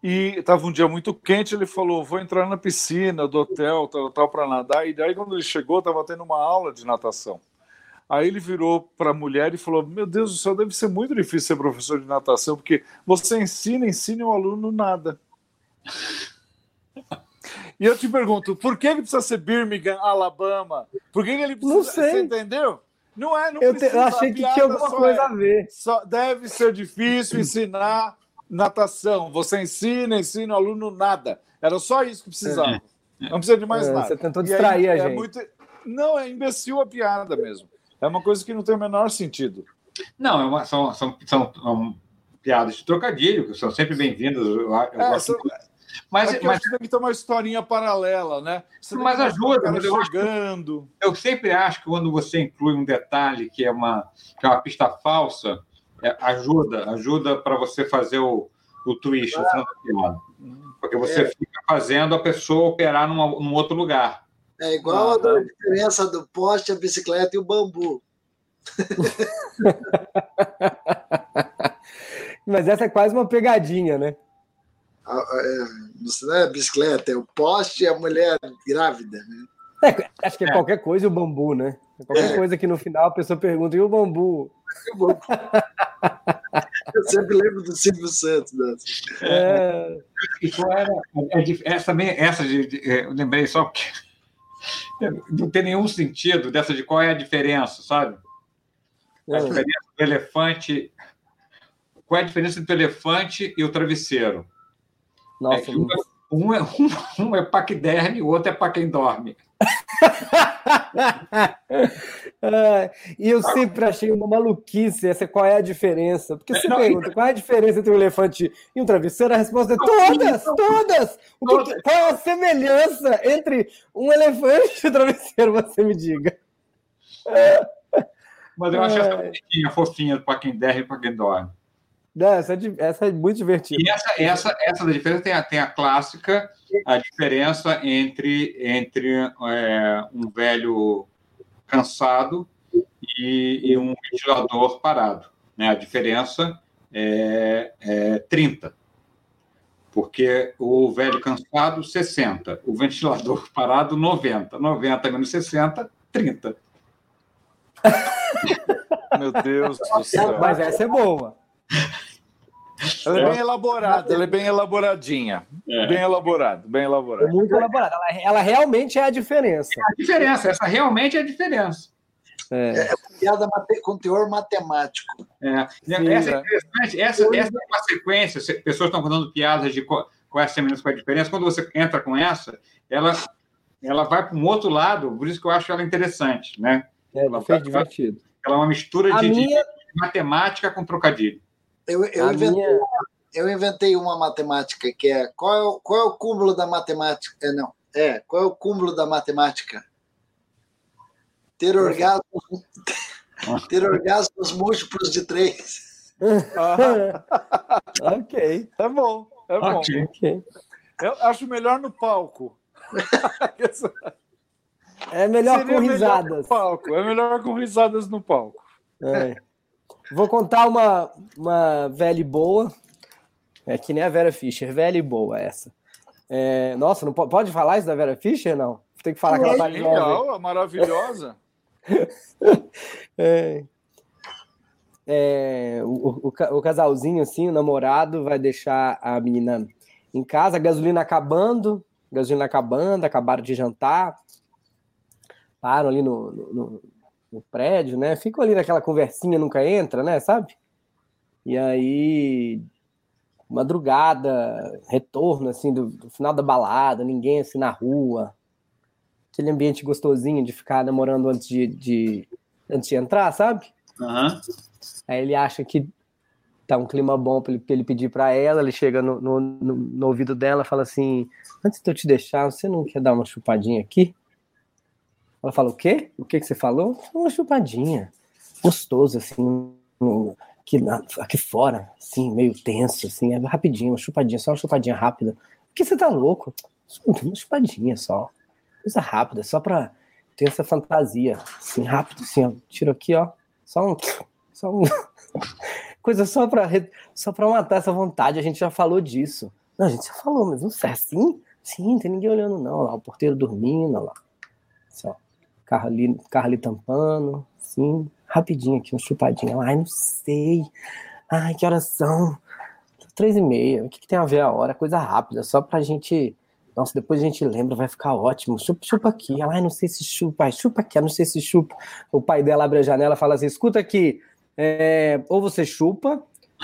e 0.04 0.36
estava 0.38 0.68
um 0.68 0.72
dia 0.72 0.88
muito 0.88 1.12
quente. 1.12 1.56
Ele 1.56 1.66
falou: 1.66 2.06
Vou 2.06 2.20
entrar 2.20 2.48
na 2.48 2.56
piscina 2.56 3.28
do 3.28 3.40
hotel, 3.40 3.88
tal, 3.88 4.12
tal, 4.12 4.30
para 4.30 4.48
nadar. 4.48 4.88
E 4.88 4.94
daí, 4.94 5.16
quando 5.16 5.34
ele 5.34 5.42
chegou, 5.42 5.80
estava 5.80 6.06
tendo 6.06 6.22
uma 6.22 6.40
aula 6.40 6.72
de 6.72 6.86
natação. 6.86 7.42
Aí 8.08 8.28
ele 8.28 8.40
virou 8.40 8.92
para 8.96 9.10
a 9.10 9.14
mulher 9.14 9.56
e 9.56 9.58
falou: 9.58 9.84
Meu 9.84 10.06
Deus 10.06 10.32
do 10.32 10.38
céu, 10.38 10.56
deve 10.56 10.76
ser 10.76 10.88
muito 10.88 11.16
difícil 11.16 11.48
ser 11.48 11.56
professor 11.56 12.00
de 12.00 12.06
natação, 12.06 12.56
porque 12.56 12.84
você 13.08 13.42
ensina, 13.42 13.88
ensina 13.88 14.24
o 14.24 14.32
aluno 14.32 14.72
nada. 14.72 15.20
E 17.80 17.86
eu 17.86 17.98
te 17.98 18.10
pergunto, 18.10 18.56
por 18.56 18.78
que 18.78 18.88
ele 18.88 19.02
precisa 19.02 19.22
ser 19.22 19.38
Birmingham, 19.38 19.98
Alabama? 20.02 20.88
Por 21.14 21.24
que 21.24 21.32
ele 21.32 21.56
precisa. 21.56 21.76
Não 21.76 21.84
sei. 21.84 22.12
Você 22.12 22.22
entendeu? 22.22 22.82
Não 23.16 23.38
é, 23.38 23.52
não 23.52 23.62
eu, 23.62 23.74
te, 23.76 23.86
eu 23.86 24.02
achei 24.02 24.34
que 24.34 24.42
tinha 24.42 24.64
alguma 24.64 24.90
coisa 24.90 25.22
é, 25.22 25.26
a 25.26 25.28
ver. 25.30 25.68
Só 25.70 26.04
deve 26.06 26.48
ser 26.50 26.74
difícil 26.74 27.40
ensinar 27.40 28.18
natação. 28.50 29.32
Você 29.32 29.62
ensina, 29.62 30.20
ensina 30.20 30.54
o 30.54 30.58
aluno 30.58 30.92
nada. 30.92 31.40
Era 31.62 31.80
só 31.80 32.04
isso 32.04 32.24
que 32.24 32.30
precisava. 32.30 32.82
É. 33.22 33.30
Não 33.30 33.38
precisa 33.38 33.58
de 33.58 33.66
mais 33.66 33.88
é, 33.88 33.94
nada. 33.94 34.08
Você 34.08 34.18
tentou 34.18 34.44
distrair 34.44 34.90
aí, 34.90 35.02
a 35.02 35.04
é 35.04 35.08
gente. 35.08 35.16
Muito... 35.16 35.40
Não, 35.86 36.20
é 36.20 36.30
imbecil 36.30 36.82
a 36.82 36.86
piada 36.86 37.36
mesmo. 37.36 37.68
É 38.02 38.08
uma 38.08 38.22
coisa 38.22 38.44
que 38.44 38.54
não 38.54 38.64
tem 38.64 38.76
o 38.76 38.80
menor 38.80 39.10
sentido. 39.10 39.66
Não, 40.18 40.42
é 40.42 40.46
uma, 40.46 40.66
são, 40.66 40.94
são, 40.94 41.18
são, 41.26 41.54
são, 41.54 41.96
piadas 42.42 42.76
de 42.76 42.86
trocadilho, 42.86 43.48
que 43.48 43.54
são 43.54 43.70
sempre 43.70 43.96
bem-vindas. 43.96 44.46
Eu, 44.46 44.62
eu 44.62 44.76
é, 44.76 44.98
gosto... 44.98 45.34
são 45.34 45.69
mas, 46.10 46.34
Aqui 46.34 46.46
mas 46.46 46.60
deve 46.72 46.88
ter 46.88 46.98
uma 46.98 47.12
historinha 47.12 47.62
paralela, 47.62 48.42
né? 48.42 48.64
Você 48.82 48.96
mas 48.96 49.20
ajuda, 49.20 49.72
mas 49.72 49.84
eu, 49.84 50.06
chegando. 50.06 50.88
eu 51.02 51.16
sempre 51.16 51.52
acho 51.52 51.80
que 51.80 51.86
quando 51.86 52.12
você 52.12 52.42
inclui 52.42 52.74
um 52.74 52.86
detalhe 52.86 53.50
que 53.50 53.66
é 53.66 53.72
uma, 53.72 54.08
que 54.40 54.46
é 54.46 54.50
uma 54.50 54.62
pista 54.62 54.90
falsa, 54.90 55.60
é, 56.04 56.16
ajuda, 56.22 56.90
ajuda 56.92 57.38
para 57.38 57.58
você 57.58 57.86
fazer 57.86 58.20
o, 58.20 58.50
o 58.86 58.96
twist, 58.96 59.38
ah. 59.38 59.66
Porque 60.80 60.98
você 60.98 61.24
é. 61.24 61.26
fica 61.26 61.62
fazendo 61.68 62.16
a 62.16 62.20
pessoa 62.20 62.70
operar 62.70 63.08
numa, 63.08 63.28
num 63.28 63.54
outro 63.54 63.76
lugar. 63.76 64.24
É 64.62 64.76
igual 64.76 65.12
ah, 65.12 65.38
a 65.38 65.44
diferença 65.44 66.08
do 66.08 66.28
poste, 66.28 66.72
a 66.72 66.76
bicicleta 66.76 67.36
e 67.36 67.40
o 67.40 67.44
bambu. 67.44 68.02
Mas 72.46 72.68
essa 72.68 72.86
é 72.86 72.90
quase 72.90 73.14
uma 73.14 73.28
pegadinha, 73.28 73.98
né? 73.98 74.16
Não 75.06 76.36
é 76.36 76.50
bicicleta, 76.50 77.12
é 77.12 77.16
o 77.16 77.28
poste 77.36 77.84
e 77.84 77.88
a 77.88 77.98
mulher 77.98 78.38
grávida, 78.68 79.18
né? 79.18 79.46
É, 79.84 80.10
acho 80.28 80.38
que 80.38 80.44
é, 80.44 80.50
é, 80.50 80.52
qualquer 80.52 80.78
coisa 80.78 81.08
o 81.08 81.12
bambu, 81.12 81.56
né? 81.56 81.78
É 82.00 82.06
qualquer 82.06 82.32
é. 82.32 82.36
coisa 82.36 82.58
que 82.58 82.68
no 82.68 82.78
final 82.78 83.08
a 83.08 83.12
pessoa 83.12 83.40
pergunta, 83.40 83.76
e 83.76 83.82
o 83.82 83.88
bambu? 83.88 84.52
E 84.88 84.92
o 84.94 84.98
bambu? 84.98 85.20
Eu 86.94 87.04
sempre 87.04 87.36
lembro 87.36 87.62
do 87.62 87.76
Silvio 87.76 88.08
Santos. 88.08 88.52
Né? 88.54 88.76
É. 89.22 89.98
E 90.42 90.52
qual 90.52 90.72
era? 90.72 90.92
Essa 91.64 91.86
também, 91.88 92.10
essa 92.10 92.44
de, 92.44 92.66
de, 92.66 92.82
eu 92.84 93.14
lembrei 93.14 93.46
só 93.46 93.66
porque 93.66 93.84
não 95.30 95.50
tem 95.50 95.64
nenhum 95.64 95.88
sentido 95.88 96.52
dessa 96.52 96.74
de 96.74 96.84
qual 96.84 97.02
é 97.02 97.12
a 97.12 97.16
diferença, 97.16 97.82
sabe? 97.82 98.18
A 99.30 99.38
é. 99.38 99.40
diferença 99.40 99.88
do 99.98 100.04
elefante. 100.04 100.92
Qual 102.06 102.20
é 102.20 102.24
a 102.24 102.28
diferença 102.28 102.60
entre 102.60 102.74
o 102.74 102.78
elefante 102.78 103.54
e 103.56 103.64
o 103.64 103.72
travesseiro? 103.72 104.46
Nossa, 105.40 105.72
é 105.72 105.76
um, 106.32 106.54
é, 106.54 106.62
um, 106.62 106.68
um 107.28 107.36
é 107.36 107.44
para 107.44 107.64
que 107.64 107.76
dorme, 107.76 108.22
o 108.22 108.28
outro 108.28 108.52
é 108.52 108.56
para 108.56 108.72
quem 108.72 108.90
dorme. 108.90 109.36
e 113.20 113.30
eu 113.30 113.44
sempre 113.44 113.84
achei 113.86 114.12
uma 114.12 114.28
maluquice 114.28 115.08
essa 115.08 115.28
qual 115.28 115.46
é 115.46 115.56
a 115.56 115.62
diferença. 115.62 116.36
Porque 116.38 116.54
você 116.54 116.68
não, 116.68 116.78
pergunta 116.78 117.12
qual 117.12 117.28
é 117.28 117.32
a 117.32 117.34
diferença 117.34 117.80
entre 117.80 117.92
um 117.92 117.96
elefante 117.96 118.52
e 118.76 118.82
um 118.82 118.86
travesseiro, 118.86 119.34
a 119.34 119.38
resposta 119.38 119.74
é 119.74 119.78
todas, 119.78 120.44
todas! 120.44 121.18
Que, 121.18 121.82
qual 121.82 121.96
é 121.96 122.10
a 122.10 122.18
semelhança 122.18 123.20
entre 123.24 123.70
um 123.94 124.12
elefante 124.12 124.86
e 124.86 124.90
um 124.90 124.92
travesseiro, 124.92 125.54
você 125.54 125.84
me 125.84 125.96
diga. 125.96 126.38
Mas 128.58 128.74
eu 128.74 128.82
acho 128.82 128.98
essa 128.98 129.18
fofinha, 129.18 129.70
fofinha 129.72 130.20
para 130.20 130.40
quem 130.40 130.58
der 130.58 130.78
e 130.78 130.84
para 130.84 131.00
quem 131.00 131.16
dorme. 131.16 131.52
Essa 132.18 132.54
é, 132.54 132.58
essa 132.78 133.06
é 133.06 133.12
muito 133.12 133.38
divertida. 133.38 133.82
E 133.82 133.90
essa, 133.90 134.14
essa, 134.18 134.58
essa 134.62 134.86
da 134.86 134.92
diferença 134.92 135.22
tem 135.22 135.34
a, 135.34 135.44
tem 135.44 135.60
a 135.60 135.68
clássica, 135.68 136.50
a 136.86 136.98
diferença 136.98 137.80
entre, 137.84 138.56
entre 138.60 139.16
é, 139.16 140.04
um 140.14 140.30
velho 140.30 141.08
cansado 141.68 142.48
e, 143.18 143.62
e, 143.64 143.78
um 143.78 143.94
ventilador 144.12 144.80
parado. 144.80 145.28
Né? 145.56 145.70
A 145.70 145.76
diferença 145.76 146.60
é, 146.92 147.74
é 147.80 148.20
30. 148.20 148.74
Porque 149.92 150.54
o 150.58 150.92
velho 150.92 151.20
cansado, 151.22 151.84
60. 151.84 152.62
O 152.66 152.76
ventilador 152.76 153.50
parado, 153.54 153.96
90. 153.96 154.58
90 154.60 155.12
menos 155.12 155.30
60, 155.30 155.90
30. 156.12 156.56
Meu 159.18 159.32
Deus 159.32 159.78
do 159.78 160.04
céu. 160.04 160.38
Mas 160.40 160.60
essa 160.60 160.84
é 160.84 160.88
boa. 160.88 161.38
Ela 163.06 163.20
é 163.22 163.30
bem 163.30 163.40
elaborada, 163.40 164.14
ela 164.14 164.24
é 164.24 164.28
bem 164.28 164.46
elaboradinha. 164.46 165.46
É. 165.70 165.88
Bem 165.88 166.02
elaborado, 166.02 166.68
bem 166.68 166.82
É 166.82 166.86
elaborado. 166.86 167.28
muito 167.30 167.56
elaborada. 167.56 167.96
Ela, 167.96 168.22
ela 168.22 168.42
realmente 168.42 168.98
é 168.98 169.04
a 169.04 169.10
diferença. 169.10 169.70
A 169.92 169.94
diferença, 169.98 170.50
essa 170.50 170.66
realmente 170.66 171.16
é 171.18 171.20
a 171.22 171.26
diferença. 171.26 171.90
É. 172.52 172.90
Piada 173.20 173.48
mate- 173.48 173.80
com 173.82 173.98
teor 173.98 174.28
matemático. 174.30 175.28
É. 175.42 175.68
Sim, 175.84 176.08
essa 176.10 176.32
é 176.32 176.40
interessante. 176.40 177.02
Essa, 177.02 177.24
essa 177.36 177.50
é 177.50 177.66
uma 177.70 177.84
sequência. 177.84 178.42
se- 178.42 178.56
Pessoas 178.56 178.88
estão 178.90 179.04
contando 179.04 179.32
piadas 179.32 179.72
de 179.74 179.84
qual, 179.84 180.10
qual 180.30 180.42
é 180.42 180.46
a 180.46 180.48
semelhança, 180.50 180.82
qual 180.82 180.92
é 180.92 180.96
a 180.96 181.00
diferença. 181.00 181.30
Quando 181.30 181.44
você 181.46 181.70
entra 181.76 182.00
com 182.02 182.18
essa, 182.18 182.60
ela, 182.90 183.14
ela 183.84 184.04
vai 184.06 184.28
para 184.28 184.36
um 184.38 184.46
outro 184.46 184.70
lado, 184.70 185.12
por 185.12 185.28
isso 185.28 185.40
que 185.40 185.46
eu 185.46 185.52
acho 185.52 185.72
ela 185.72 185.84
interessante. 185.84 186.60
Né? 186.60 186.84
É, 187.14 187.28
foi 187.42 187.62
divertido. 187.62 188.20
Ela 188.46 188.56
é 188.56 188.58
uma 188.58 188.68
mistura 188.68 189.14
A 189.16 189.20
de, 189.20 189.30
de 189.30 189.36
minha, 189.36 189.64
matemática 189.96 190.72
com 190.72 190.84
trocadilho. 190.84 191.40
Eu, 191.90 192.06
eu, 192.06 192.32
inventei, 192.32 192.52
minha, 192.52 192.80
eu 193.34 193.50
inventei 193.50 193.96
uma 193.96 194.16
matemática 194.16 194.94
que 194.94 195.12
é 195.12 195.28
qual 195.36 195.56
é 195.56 195.64
o, 195.64 195.80
qual 195.80 196.00
é 196.00 196.04
o 196.04 196.18
cúmulo 196.18 196.56
da 196.56 196.68
matemática? 196.68 197.36
É, 197.42 197.52
não. 197.52 197.74
É, 197.96 198.20
qual 198.20 198.44
é 198.44 198.46
o 198.46 198.56
cúmulo 198.56 198.96
da 198.96 199.08
matemática? 199.08 199.84
Ter 201.58 201.76
orgasmos, 201.76 202.44
ter 203.68 203.84
orgasmos 203.84 204.52
múltiplos 204.52 205.12
de 205.12 205.26
três. 205.26 206.14
Ah, 206.56 207.82
ok, 208.14 208.70
é 208.78 208.90
bom, 208.90 209.28
é 209.50 209.60
bom. 209.60 209.78
Ok. 209.78 210.04
ok. 210.04 210.44
Eu 211.02 211.14
acho 211.24 211.48
melhor 211.48 211.80
no 211.80 211.92
palco. 211.92 212.56
É 215.14 215.30
melhor 215.30 215.60
Seria 215.60 215.76
com 215.76 215.82
melhor 215.82 215.94
risadas. 215.94 216.38
no 216.38 216.44
palco. 216.44 216.94
É 216.94 217.04
melhor 217.06 217.42
com 217.42 217.54
risadas 217.54 218.10
no 218.10 218.22
palco. 218.22 218.62
É. 219.02 219.36
Vou 220.12 220.28
contar 220.28 220.68
uma, 220.68 221.12
uma 221.38 221.88
velha 221.90 222.20
e 222.20 222.24
boa. 222.24 222.72
É 223.66 223.78
que 223.78 223.94
nem 223.94 224.04
a 224.04 224.10
Vera 224.10 224.32
Fischer, 224.32 224.74
velha 224.74 224.98
e 224.98 225.02
boa 225.02 225.40
essa. 225.40 225.72
É, 226.28 226.76
nossa, 226.76 227.06
não 227.06 227.14
po- 227.14 227.28
pode 227.28 227.52
falar 227.52 227.78
isso 227.78 227.88
da 227.88 227.96
Vera 227.96 228.16
Fischer, 228.16 228.56
não? 228.56 228.80
Tem 229.04 229.14
que 229.14 229.20
falar 229.20 229.40
que 229.40 229.46
ela 229.46 229.58
tá. 229.58 229.70
Genial, 229.72 230.40
maravilhosa. 230.40 231.36
É. 233.18 233.64
É, 235.08 235.82
o, 235.84 236.20
o 236.28 236.58
o 236.58 236.62
casalzinho, 236.62 237.22
assim, 237.22 237.50
o 237.50 237.52
namorado 237.52 238.24
vai 238.24 238.38
deixar 238.38 239.00
a 239.02 239.20
menina 239.20 239.68
em 240.14 240.24
casa, 240.24 240.58
a 240.58 240.60
gasolina 240.60 241.02
acabando, 241.02 241.84
gasolina 242.12 242.46
acabando, 242.46 243.06
acabaram 243.06 243.42
de 243.42 243.56
jantar, 243.56 244.20
param 245.60 245.90
ali 245.90 246.02
no, 246.04 246.32
no- 246.32 246.54
no- 246.54 246.82
no 247.32 247.42
prédio, 247.52 247.98
né? 247.98 248.16
Ficam 248.16 248.44
ali 248.44 248.56
naquela 248.56 248.82
conversinha, 248.82 249.38
nunca 249.40 249.64
entra, 249.66 250.04
né? 250.04 250.20
Sabe? 250.20 250.56
E 251.46 251.58
aí, 251.58 252.62
madrugada, 253.50 254.80
retorno, 254.88 255.50
assim, 255.50 255.74
do, 255.74 255.88
do 255.88 256.10
final 256.10 256.34
da 256.34 256.44
balada, 256.44 257.04
ninguém, 257.04 257.40
assim, 257.40 257.58
na 257.58 257.70
rua, 257.72 258.34
aquele 259.32 259.50
ambiente 259.50 259.84
gostosinho 259.84 260.44
de 260.44 260.52
ficar 260.52 260.84
namorando 260.84 261.30
antes 261.30 261.48
de, 261.48 261.68
de- 261.68 262.28
antes 262.70 262.88
de 262.90 262.96
entrar, 262.96 263.32
sabe? 263.32 263.66
Aham. 264.02 264.40
Aí 265.08 265.22
ele 265.22 265.36
acha 265.36 265.64
que 265.64 265.88
tá 266.68 266.78
um 266.78 266.86
clima 266.86 267.18
bom 267.18 267.42
para 267.42 267.54
ele, 267.54 267.60
pra 267.62 267.74
ele 267.74 267.84
pedir 267.84 268.10
para 268.10 268.32
ela, 268.32 268.62
ele 268.62 268.72
chega 268.72 269.02
no, 269.02 269.20
no, 269.20 269.40
no- 269.40 269.76
no 269.76 270.08
ouvido 270.08 270.36
dela 270.36 270.64
fala 270.64 270.84
assim: 270.84 271.28
Antes 271.66 271.82
de 271.82 271.90
eu 271.90 271.96
te 271.96 272.06
deixar, 272.08 272.46
você 272.50 272.68
não 272.70 272.86
quer 272.86 273.02
dar 273.02 273.14
uma 273.14 273.26
chupadinha 273.26 273.82
aqui? 273.82 274.14
Ela 275.42 275.52
fala: 275.52 275.70
O 275.70 275.76
quê? 275.76 276.12
O 276.18 276.26
que, 276.26 276.40
que 276.40 276.46
você 276.46 276.56
falou? 276.56 277.02
Uma 277.14 277.30
chupadinha. 277.30 278.12
Gostoso, 278.62 279.18
assim, 279.18 279.74
aqui, 280.60 280.78
aqui 281.20 281.38
fora, 281.38 281.90
assim, 281.98 282.34
meio 282.34 282.54
tenso, 282.54 283.08
assim, 283.08 283.34
é 283.34 283.38
rapidinho, 283.38 283.92
uma 283.92 283.98
chupadinha, 283.98 284.38
só 284.38 284.52
uma 284.52 284.58
chupadinha 284.58 284.96
rápida. 284.96 285.32
Por 285.32 285.76
que 285.76 285.86
você 285.86 285.96
tá 285.96 286.10
louco? 286.10 286.54
Uma 287.06 287.36
chupadinha 287.36 287.96
só. 287.96 288.30
Coisa 288.84 289.00
rápida, 289.00 289.44
só 289.44 289.60
pra 289.60 289.92
ter 290.36 290.48
essa 290.48 290.64
fantasia. 290.64 291.38
Assim, 291.58 291.84
rápido, 291.84 292.24
assim, 292.24 292.46
ó. 292.46 292.52
Tiro 292.68 292.92
aqui, 292.92 293.16
ó. 293.16 293.30
Só 293.66 293.92
um. 293.92 293.98
Só 294.54 294.74
um. 294.74 294.84
Coisa 296.02 296.26
só 296.26 296.48
pra, 296.48 296.68
só 297.14 297.32
pra 297.32 297.48
matar 297.48 297.76
essa 297.76 297.92
vontade. 297.92 298.40
A 298.40 298.42
gente 298.42 298.60
já 298.60 298.72
falou 298.72 299.02
disso. 299.02 299.52
Não, 299.78 299.86
a 299.88 299.90
gente 299.90 300.08
já 300.08 300.14
falou, 300.14 300.46
mas 300.46 300.62
não 300.62 300.70
sei 300.70 300.90
assim? 300.92 301.42
Sim, 301.62 302.00
tem 302.00 302.10
ninguém 302.10 302.30
olhando, 302.30 302.58
não. 302.58 302.82
Lá, 302.82 302.96
o 302.96 303.02
porteiro 303.02 303.36
dormindo, 303.36 304.00
lá. 304.00 304.14
Só. 304.90 305.16
Carro 305.70 305.86
ali, 305.86 306.20
carro 306.32 306.48
ali 306.48 306.58
tampando. 306.58 307.46
Sim, 307.60 308.10
rapidinho 308.26 308.80
aqui, 308.80 308.92
uma 308.92 309.00
chupadinha. 309.00 309.56
Ai, 309.62 309.76
não 309.76 309.86
sei. 309.86 310.64
Ai, 311.32 311.54
que 311.54 311.64
horas 311.64 311.90
são? 311.90 312.36
Três 313.14 313.38
e 313.38 313.42
meia. 313.42 313.84
O 313.84 313.90
que, 313.90 314.00
que 314.00 314.08
tem 314.08 314.18
a 314.18 314.26
ver 314.26 314.40
a 314.40 314.52
hora? 314.52 314.74
Coisa 314.74 314.98
rápida, 314.98 315.44
só 315.44 315.62
pra 315.62 315.80
gente. 315.82 316.36
Nossa, 316.76 316.94
depois 316.96 317.22
a 317.22 317.24
gente 317.24 317.46
lembra, 317.46 317.76
vai 317.76 317.88
ficar 317.88 318.16
ótimo. 318.16 318.58
Chupa, 318.58 318.80
chupa 318.84 319.10
aqui. 319.10 319.40
Ela, 319.40 319.54
ai, 319.54 319.62
não 319.62 319.70
sei 319.70 319.88
se 319.88 320.04
chupa. 320.04 320.46
Ai, 320.46 320.52
chupa 320.52 320.82
aqui, 320.82 321.00
não 321.00 321.08
sei 321.08 321.26
se 321.26 321.40
chupa. 321.40 321.76
O 322.12 322.20
pai 322.20 322.42
dela 322.42 322.64
abre 322.64 322.80
a 322.80 322.82
janela 322.84 323.14
e 323.14 323.18
fala 323.18 323.36
assim: 323.36 323.46
escuta 323.46 323.78
aqui, 323.78 324.20
é, 324.58 325.22
ou 325.30 325.40
você 325.40 325.68
chupa, 325.68 326.24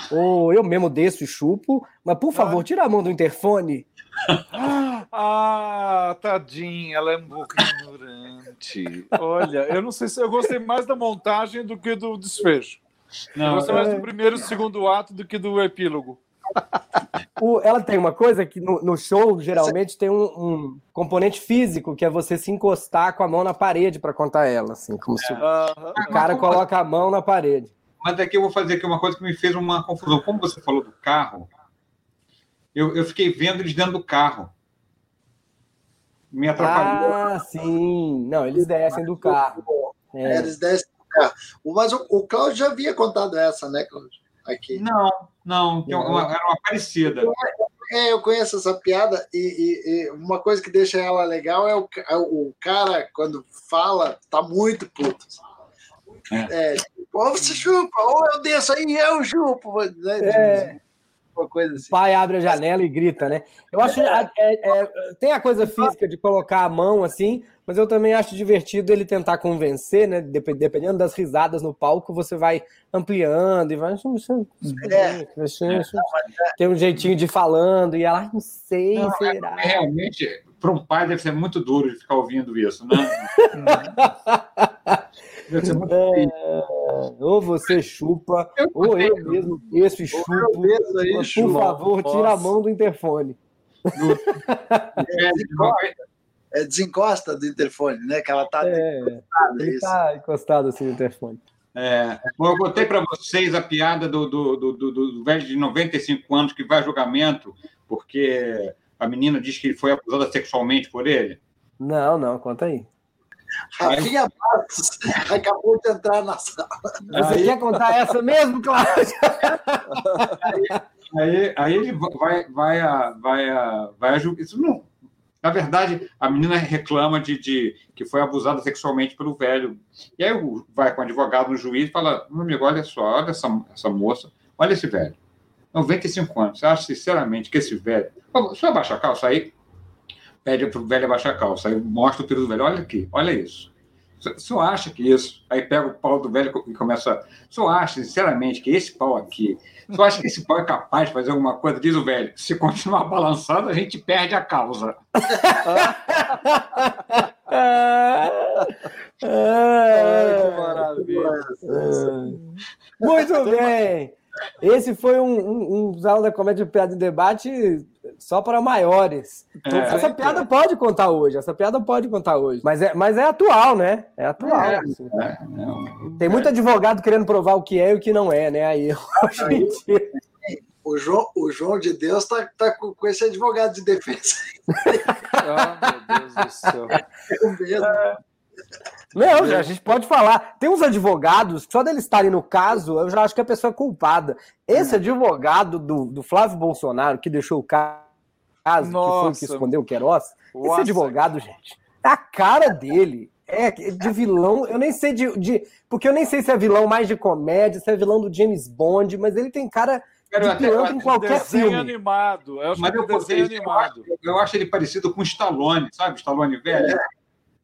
ou 0.09 0.51
eu 0.51 0.63
mesmo 0.63 0.89
desço 0.89 1.23
e 1.23 1.27
chupo, 1.27 1.85
mas 2.03 2.17
por 2.17 2.33
favor, 2.33 2.63
tira 2.63 2.83
a 2.83 2.89
mão 2.89 3.03
do 3.03 3.11
interfone. 3.11 3.85
Ah, 5.17 6.17
tadinha, 6.21 6.97
ela 6.97 7.13
é 7.13 7.17
um 7.17 7.25
pouco 7.27 7.55
ignorante. 7.55 9.07
Olha, 9.11 9.59
eu 9.73 9.81
não 9.81 9.89
sei 9.91 10.09
se 10.09 10.21
eu 10.21 10.29
gostei 10.29 10.59
mais 10.59 10.85
da 10.85 10.93
montagem 10.93 11.65
do 11.65 11.77
que 11.77 11.95
do 11.95 12.17
desfecho. 12.17 12.79
Eu 13.33 13.43
Não, 13.43 13.53
gostei 13.55 13.73
mais 13.73 13.93
do 13.93 14.01
primeiro 14.01 14.35
e 14.35 14.39
segundo 14.39 14.89
ato 14.89 15.13
do 15.13 15.25
que 15.25 15.37
do 15.37 15.61
epílogo. 15.61 16.19
O- 17.39 17.61
ela 17.61 17.81
tem 17.81 17.97
uma 17.97 18.11
coisa 18.11 18.45
que 18.45 18.59
no, 18.59 18.81
no 18.81 18.97
show, 18.97 19.39
geralmente, 19.39 19.97
tem 19.97 20.09
um, 20.09 20.23
um 20.23 20.79
componente 20.91 21.39
físico, 21.39 21.95
que 21.95 22.03
é 22.03 22.09
você 22.09 22.37
se 22.37 22.51
encostar 22.51 23.15
com 23.15 23.23
a 23.23 23.27
mão 23.27 23.41
na 23.43 23.53
parede 23.53 23.99
para 23.99 24.13
contar 24.13 24.47
ela, 24.47 24.73
assim, 24.73 24.97
como 24.97 25.17
se 25.17 25.31
Aham. 25.31 25.93
o 25.97 26.11
cara 26.11 26.35
coloca 26.35 26.77
a 26.77 26.83
mão 26.83 27.09
na 27.09 27.21
parede. 27.21 27.73
Mas 28.03 28.19
aqui 28.19 28.35
eu 28.35 28.41
vou 28.41 28.51
fazer 28.51 28.73
aqui 28.75 28.85
uma 28.85 28.99
coisa 28.99 29.17
que 29.17 29.23
me 29.23 29.33
fez 29.33 29.55
uma 29.55 29.81
confusão. 29.81 30.19
Como 30.21 30.39
você 30.39 30.61
falou 30.61 30.83
do 30.83 30.91
carro, 30.91 31.47
eu, 32.73 32.95
eu 32.95 33.05
fiquei 33.05 33.31
vendo 33.31 33.61
eles 33.61 33.73
dentro 33.73 33.93
do 33.93 34.03
carro. 34.03 34.49
Me 36.35 36.49
atrapalhou. 36.49 37.13
Ah, 37.13 37.39
sim. 37.39 38.27
Não, 38.27 38.45
eles 38.45 38.65
descem 38.67 39.05
do 39.05 39.15
carro. 39.15 39.63
É. 40.13 40.37
Eles 40.39 40.57
descem 40.59 40.87
do 40.99 41.05
carro. 41.09 41.33
Mas 41.65 41.93
o, 41.93 42.05
o 42.09 42.27
Cláudio 42.27 42.55
já 42.57 42.67
havia 42.67 42.93
contado 42.93 43.37
essa, 43.37 43.69
né, 43.69 43.85
Cláudio? 43.85 44.19
Aqui. 44.45 44.77
Não, 44.77 45.09
não, 45.43 45.79
uma- 45.87 46.23
era 46.23 46.45
uma 46.45 46.57
parecida. 46.63 47.23
É, 47.91 48.11
eu 48.11 48.21
conheço 48.21 48.57
essa 48.57 48.73
piada 48.73 49.27
e, 49.33 49.37
e- 49.37 49.89
e 50.07 50.09
uma 50.11 50.39
coisa 50.39 50.61
que 50.61 50.69
deixa 50.69 50.99
ela 50.99 51.23
legal 51.23 51.67
é 51.67 51.75
o, 51.75 51.87
é 52.09 52.15
o 52.17 52.53
cara, 52.59 53.07
quando 53.13 53.45
fala, 53.69 54.19
tá 54.29 54.41
muito 54.41 54.89
puto. 54.91 55.25
É, 56.31 56.73
tipo, 56.75 57.07
ou 57.13 57.31
você 57.31 57.53
chupa, 57.53 58.01
ou 58.01 58.25
eu 58.33 58.41
desço 58.41 58.73
aí 58.73 58.83
eu 58.97 59.23
chupo. 59.23 59.83
Né? 59.83 60.19
É. 60.19 60.81
Uma 61.35 61.47
coisa 61.49 61.73
O 61.73 61.75
assim. 61.75 61.89
pai 61.89 62.13
abre 62.15 62.37
a 62.37 62.39
janela 62.39 62.81
e 62.83 62.87
grita, 62.89 63.27
né? 63.27 63.43
Eu 63.71 63.81
acho. 63.81 63.99
é, 64.01 64.29
é, 64.37 64.85
tem 65.19 65.31
a 65.31 65.39
coisa 65.39 65.67
física 65.67 66.07
de 66.07 66.15
colocar 66.17 66.63
a 66.63 66.69
mão 66.69 67.03
assim, 67.03 67.43
mas 67.67 67.77
eu 67.77 67.85
também 67.87 68.13
acho 68.13 68.35
divertido 68.35 68.93
ele 68.93 69.03
tentar 69.03 69.37
convencer, 69.37 70.07
né? 70.07 70.21
Dep- 70.21 70.53
Dependendo 70.55 70.97
das 70.97 71.13
risadas 71.13 71.61
no 71.61 71.73
palco, 71.73 72.13
você 72.13 72.37
vai 72.37 72.63
ampliando 72.93 73.71
e 73.71 73.75
vai. 73.75 73.95
É. 74.89 75.25
Tem 76.57 76.67
um 76.67 76.75
jeitinho 76.75 77.15
de 77.15 77.25
ir 77.25 77.29
falando, 77.29 77.95
e 77.97 78.03
ela, 78.03 78.19
"Ai, 78.19 78.29
não 78.33 78.39
sei, 78.39 78.95
Não, 78.95 79.11
será? 79.11 79.55
É, 79.61 79.67
realmente, 79.67 80.27
para 80.59 80.71
um 80.71 80.85
pai 80.85 81.07
deve 81.07 81.21
ser 81.21 81.31
muito 81.33 81.59
duro 81.59 81.91
de 81.91 81.97
ficar 81.99 82.15
ouvindo 82.15 82.57
isso, 82.57 82.87
né? 82.87 82.95
Difícil. 85.49 85.79
Ou 87.19 87.41
você 87.41 87.81
chupa, 87.81 88.51
Eu 88.57 88.69
ou 88.73 88.97
eu 88.99 89.13
tenho. 89.15 89.29
mesmo 89.31 89.61
desço 89.71 90.03
e 90.03 90.07
chupo. 90.07 90.33
aí, 90.99 91.13
Por 91.13 91.23
chupa. 91.25 91.59
favor, 91.59 92.03
tira 92.03 92.31
a 92.31 92.37
mão 92.37 92.61
do 92.61 92.69
interfone. 92.69 93.37
É, 96.55 96.61
É, 96.61 96.63
desencosta 96.63 97.37
do 97.37 97.45
interfone, 97.45 97.97
né? 98.07 98.21
Que 98.21 98.31
ela 98.31 98.45
tá 98.47 98.65
É, 98.65 98.71
desencosta, 99.01 99.23
ele 99.59 99.71
isso. 99.71 99.79
tá 99.81 100.15
encostado 100.15 100.69
assim 100.69 100.85
no 100.85 100.91
interfone. 100.93 101.39
É, 101.75 102.17
eu 102.39 102.57
contei 102.57 102.85
para 102.85 103.01
vocês 103.01 103.53
a 103.53 103.61
piada 103.61 104.07
do, 104.07 104.25
do, 104.29 104.55
do, 104.55 104.71
do- 104.73 104.91
do 105.11 105.23
velho 105.25 105.45
de 105.45 105.57
95 105.57 106.33
anos 106.33 106.53
que 106.53 106.63
vai 106.63 106.79
a 106.79 106.81
julgamento 106.81 107.53
porque 107.87 108.73
a 108.97 109.05
menina 109.07 109.41
diz 109.41 109.57
que 109.57 109.67
ele 109.67 109.75
foi 109.77 109.91
abusada 109.91 110.31
sexualmente 110.31 110.89
por 110.89 111.05
ele. 111.07 111.37
Não, 111.77 112.17
não, 112.17 112.39
conta 112.39 112.65
aí. 112.65 112.85
Rafinha 113.79 114.27
Bastos 114.39 114.97
acabou 115.29 115.79
de 115.81 115.89
entrar 115.91 116.23
na 116.23 116.37
sala. 116.37 116.69
Você 117.07 117.33
Aí- 117.33 117.43
quer 117.45 117.59
contar 117.59 117.95
essa 117.97 118.21
mesmo, 118.21 118.61
Cláudio? 118.61 119.13
Aí, 121.17 121.53
aí 121.55 121.75
ele 121.75 121.91
vai, 121.93 122.49
vai, 122.49 122.79
a, 122.81 123.11
vai, 123.11 123.49
a, 123.49 123.89
vai 123.99 124.15
a 124.15 124.17
Isso 124.17 124.61
não. 124.61 124.83
Na 125.41 125.51
verdade, 125.51 126.09
a 126.19 126.29
menina 126.29 126.57
reclama 126.57 127.19
de, 127.19 127.37
de 127.37 127.75
que 127.93 128.03
foi 128.03 128.19
abusada 128.19 128.61
sexualmente 128.61 129.15
pelo 129.15 129.35
velho. 129.35 129.79
E 130.17 130.23
aí 130.23 130.33
vai 130.73 130.93
com 130.93 131.01
o 131.01 131.03
advogado 131.03 131.51
no 131.51 131.57
juiz 131.57 131.87
e 131.89 131.91
fala: 131.91 132.25
meu 132.31 132.41
amigo, 132.41 132.65
olha 132.65 132.83
só, 132.83 133.01
olha 133.03 133.29
essa, 133.29 133.47
essa 133.71 133.89
moça, 133.89 134.31
olha 134.57 134.73
esse 134.73 134.87
velho. 134.87 135.15
95 135.71 136.41
anos. 136.41 136.59
Você 136.59 136.65
acha 136.65 136.83
sinceramente 136.83 137.49
que 137.51 137.57
esse 137.57 137.75
velho. 137.75 138.09
Só 138.55 138.67
abaixa 138.69 138.95
a 138.95 138.99
calça 138.99 139.27
aí? 139.27 139.53
Pede 140.45 140.67
para 140.67 140.79
o 140.79 140.85
velho 140.85 141.05
abaixar 141.05 141.33
a 141.33 141.37
calça. 141.37 141.67
Aí 141.69 141.75
mostra 141.75 142.23
o 142.23 142.27
pelo 142.27 142.41
do 142.41 142.47
velho. 142.47 142.63
Olha 142.63 142.79
aqui, 142.79 143.09
olha 143.11 143.31
isso. 143.31 143.73
O 144.25 144.39
senhor 144.39 144.61
acha 144.61 144.91
que 144.91 145.11
isso? 145.11 145.43
Aí 145.49 145.63
pega 145.63 145.87
o 145.87 145.93
pau 145.95 146.19
do 146.19 146.29
velho 146.29 146.51
e 146.67 146.73
começa. 146.73 147.25
O 147.49 147.53
senhor 147.53 147.69
acha, 147.69 147.95
sinceramente, 147.95 148.61
que 148.61 148.69
esse 148.69 148.91
pau 148.91 149.17
aqui. 149.17 149.57
O 149.89 149.95
senhor 149.95 150.05
acha 150.05 150.21
que 150.21 150.27
esse 150.27 150.45
pau 150.45 150.59
é 150.59 150.63
capaz 150.63 151.07
de 151.07 151.13
fazer 151.13 151.31
alguma 151.31 151.57
coisa? 151.57 151.79
Diz 151.79 151.95
o 151.95 152.05
velho. 152.05 152.31
Se 152.35 152.55
continuar 152.55 153.05
balançando, 153.05 153.69
a 153.69 153.73
gente 153.73 153.97
perde 153.97 154.35
a 154.35 154.41
causa. 154.41 154.95
Ai, 157.47 158.31
que 159.21 160.57
maravilha. 160.57 161.31
Muito 162.99 163.45
bem. 163.45 164.13
Esse 164.61 164.93
foi 164.95 165.19
um, 165.19 165.39
um, 165.39 165.89
um 165.89 166.21
da 166.21 166.31
comédia 166.31 166.65
piada 166.65 166.93
em 166.93 166.97
debate 166.97 167.85
só 168.19 168.41
para 168.41 168.61
maiores. 168.61 169.45
É, 169.65 169.77
essa 169.77 170.13
piada 170.13 170.41
é. 170.41 170.45
pode 170.45 170.75
contar 170.75 171.09
hoje, 171.09 171.37
essa 171.37 171.53
piada 171.53 171.79
pode 171.79 172.07
contar 172.07 172.37
hoje. 172.37 172.61
Mas 172.63 172.81
é, 172.81 172.93
mas 172.93 173.17
é 173.17 173.23
atual, 173.23 173.75
né? 173.75 174.05
É 174.17 174.25
atual. 174.25 174.61
É, 174.61 174.77
assim. 174.77 175.09
É, 175.21 175.37
Tem 176.17 176.29
muito 176.29 176.47
advogado 176.47 177.01
querendo 177.01 177.25
provar 177.25 177.55
o 177.55 177.63
que 177.63 177.79
é 177.79 177.91
e 177.91 177.95
o 177.95 177.99
que 177.99 178.13
não 178.13 178.31
é, 178.31 178.49
né? 178.49 178.65
Aí, 178.65 178.91
hoje 179.23 180.11
O 180.83 180.97
João, 180.97 181.27
o 181.35 181.51
João 181.51 181.79
de 181.79 181.93
Deus 181.93 182.25
tá, 182.25 182.49
tá 182.57 182.71
com, 182.71 182.93
com 182.93 183.07
esse 183.07 183.23
advogado 183.23 183.73
de 183.73 183.83
defesa. 183.83 184.35
ah, 185.33 185.97
meu 186.07 186.19
Deus 186.19 186.33
do 186.35 186.49
céu. 186.51 186.87
Eu 187.41 187.57
mesmo. 187.59 187.85
Não, 189.15 189.43
a 189.57 189.61
gente 189.61 189.79
pode 189.79 190.05
falar. 190.05 190.57
Tem 190.59 190.69
uns 190.69 190.81
advogados, 190.81 191.65
só 191.71 191.81
deles 191.81 192.03
estarem 192.03 192.29
no 192.29 192.43
caso, 192.43 192.99
eu 192.99 193.09
já 193.09 193.23
acho 193.23 193.33
que 193.33 193.39
a 193.39 193.45
pessoa 193.45 193.71
é 193.71 193.73
culpada. 193.73 194.35
Esse 194.67 194.95
é. 194.95 194.97
advogado 194.97 195.79
do, 195.79 196.03
do 196.05 196.21
Flávio 196.21 196.57
Bolsonaro, 196.57 197.17
que 197.17 197.29
deixou 197.29 197.59
o 197.59 197.63
caso, 198.65 198.91
Nossa. 198.91 199.17
que 199.17 199.21
foi 199.21 199.47
que 199.47 199.53
escondeu 199.53 199.81
o 199.81 199.85
Queiroz, 199.85 200.23
Nossa. 200.53 200.67
esse 200.67 200.81
advogado, 200.81 201.39
gente, 201.39 201.79
a 202.03 202.17
cara 202.17 202.69
dele 202.69 203.31
é 203.47 203.69
de 203.69 204.09
vilão, 204.09 204.67
eu 204.67 204.79
nem 204.79 204.91
sei 204.91 205.13
de, 205.13 205.37
de, 205.37 205.63
Porque 205.87 206.07
eu 206.07 206.13
nem 206.13 206.25
sei 206.25 206.41
se 206.41 206.51
é 206.51 206.57
vilão 206.57 206.87
mais 206.87 207.07
de 207.07 207.15
comédia, 207.15 207.79
se 207.79 207.91
é 207.91 207.95
vilão 207.95 208.19
do 208.19 208.33
James 208.33 208.67
Bond, 208.67 209.17
mas 209.19 209.35
ele 209.35 209.51
tem 209.51 209.69
cara 209.69 210.03
de 210.31 210.55
pilantra 210.57 210.95
em 210.95 210.99
qualquer 210.99 211.39
desenho 211.39 211.69
filme. 211.69 211.77
animado. 211.77 212.61
Eu 212.61 212.75
mas 212.77 212.93
eu, 212.93 213.05
desenho 213.05 213.45
animado. 213.45 214.03
Eu, 214.07 214.17
eu, 214.23 214.39
acho 214.39 214.57
ele 214.57 214.65
parecido 214.65 215.13
com 215.13 215.21
o 215.21 215.23
Stallone, 215.23 215.87
sabe? 215.93 216.17
Stallone 216.17 216.57
velho. 216.57 216.97
É. 216.97 217.05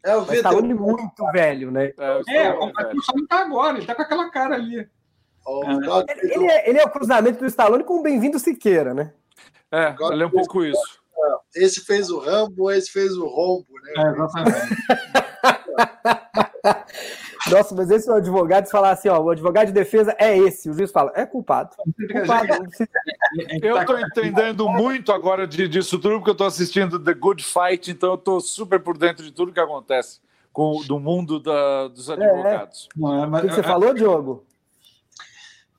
É 0.03 0.15
o 0.15 0.23
Vitor. 0.23 0.43
Tá 0.43 0.61
muito 0.61 1.31
velho, 1.31 1.69
né? 1.69 1.93
É, 1.97 2.47
é 2.47 2.53
o 2.53 2.99
Stallone 2.99 3.27
tá 3.27 3.39
agora, 3.41 3.77
ele 3.77 3.85
tá 3.85 3.93
com 3.93 4.01
aquela 4.01 4.29
cara 4.31 4.55
ali. 4.55 4.87
Oh, 5.45 5.63
é. 5.63 6.11
Ele, 6.11 6.33
ele, 6.33 6.45
é, 6.45 6.69
ele, 6.69 6.79
é, 6.79 6.83
o 6.83 6.89
cruzamento 6.89 7.39
do 7.39 7.45
Stallone 7.45 7.83
com 7.83 7.99
o 7.99 8.03
Bem-vindo 8.03 8.39
Siqueira, 8.39 8.93
né? 8.93 9.13
É, 9.71 9.95
ele 10.11 10.23
é 10.23 10.25
um 10.25 10.31
pouco 10.31 10.65
isso. 10.65 11.01
Esse 11.55 11.81
fez 11.81 12.09
o 12.09 12.19
Rambo, 12.19 12.71
esse 12.71 12.91
fez 12.91 13.15
o 13.15 13.27
Rombo, 13.27 13.67
né? 13.83 13.93
É, 13.97 14.11
exatamente. 14.11 14.75
Nossa, 17.49 17.75
mas 17.75 17.89
esse 17.89 18.07
é 18.09 18.13
o 18.13 18.15
advogado 18.15 18.69
falar 18.69 18.91
assim, 18.91 19.09
ó, 19.09 19.19
o 19.19 19.29
advogado 19.29 19.67
de 19.67 19.73
defesa 19.73 20.15
é 20.17 20.37
esse. 20.37 20.69
O 20.69 20.73
juiz 20.73 20.91
fala, 20.91 21.11
é 21.15 21.25
culpado. 21.25 21.75
culpado. 22.11 22.47
Eu 23.61 23.77
estou 23.77 23.99
entendendo 23.99 24.69
muito 24.69 25.11
agora 25.11 25.47
de, 25.47 25.67
disso 25.67 25.97
tudo, 25.99 26.15
porque 26.15 26.29
eu 26.29 26.33
estou 26.33 26.47
assistindo 26.47 26.99
The 26.99 27.13
Good 27.13 27.43
Fight, 27.43 27.89
então 27.89 28.09
eu 28.09 28.15
estou 28.15 28.41
super 28.41 28.77
por 28.81 28.97
dentro 28.97 29.23
de 29.23 29.31
tudo 29.31 29.53
que 29.53 29.59
acontece 29.59 30.19
com, 30.51 30.83
do 30.83 30.99
mundo 30.99 31.39
da, 31.39 31.87
dos 31.87 32.09
é, 32.09 32.13
é. 32.13 32.15
advogados. 32.15 32.89
É, 32.93 33.01
é. 33.01 33.45
o 33.45 33.47
que 33.47 33.55
você 33.55 33.63
falou, 33.63 33.93
Diogo? 33.93 34.45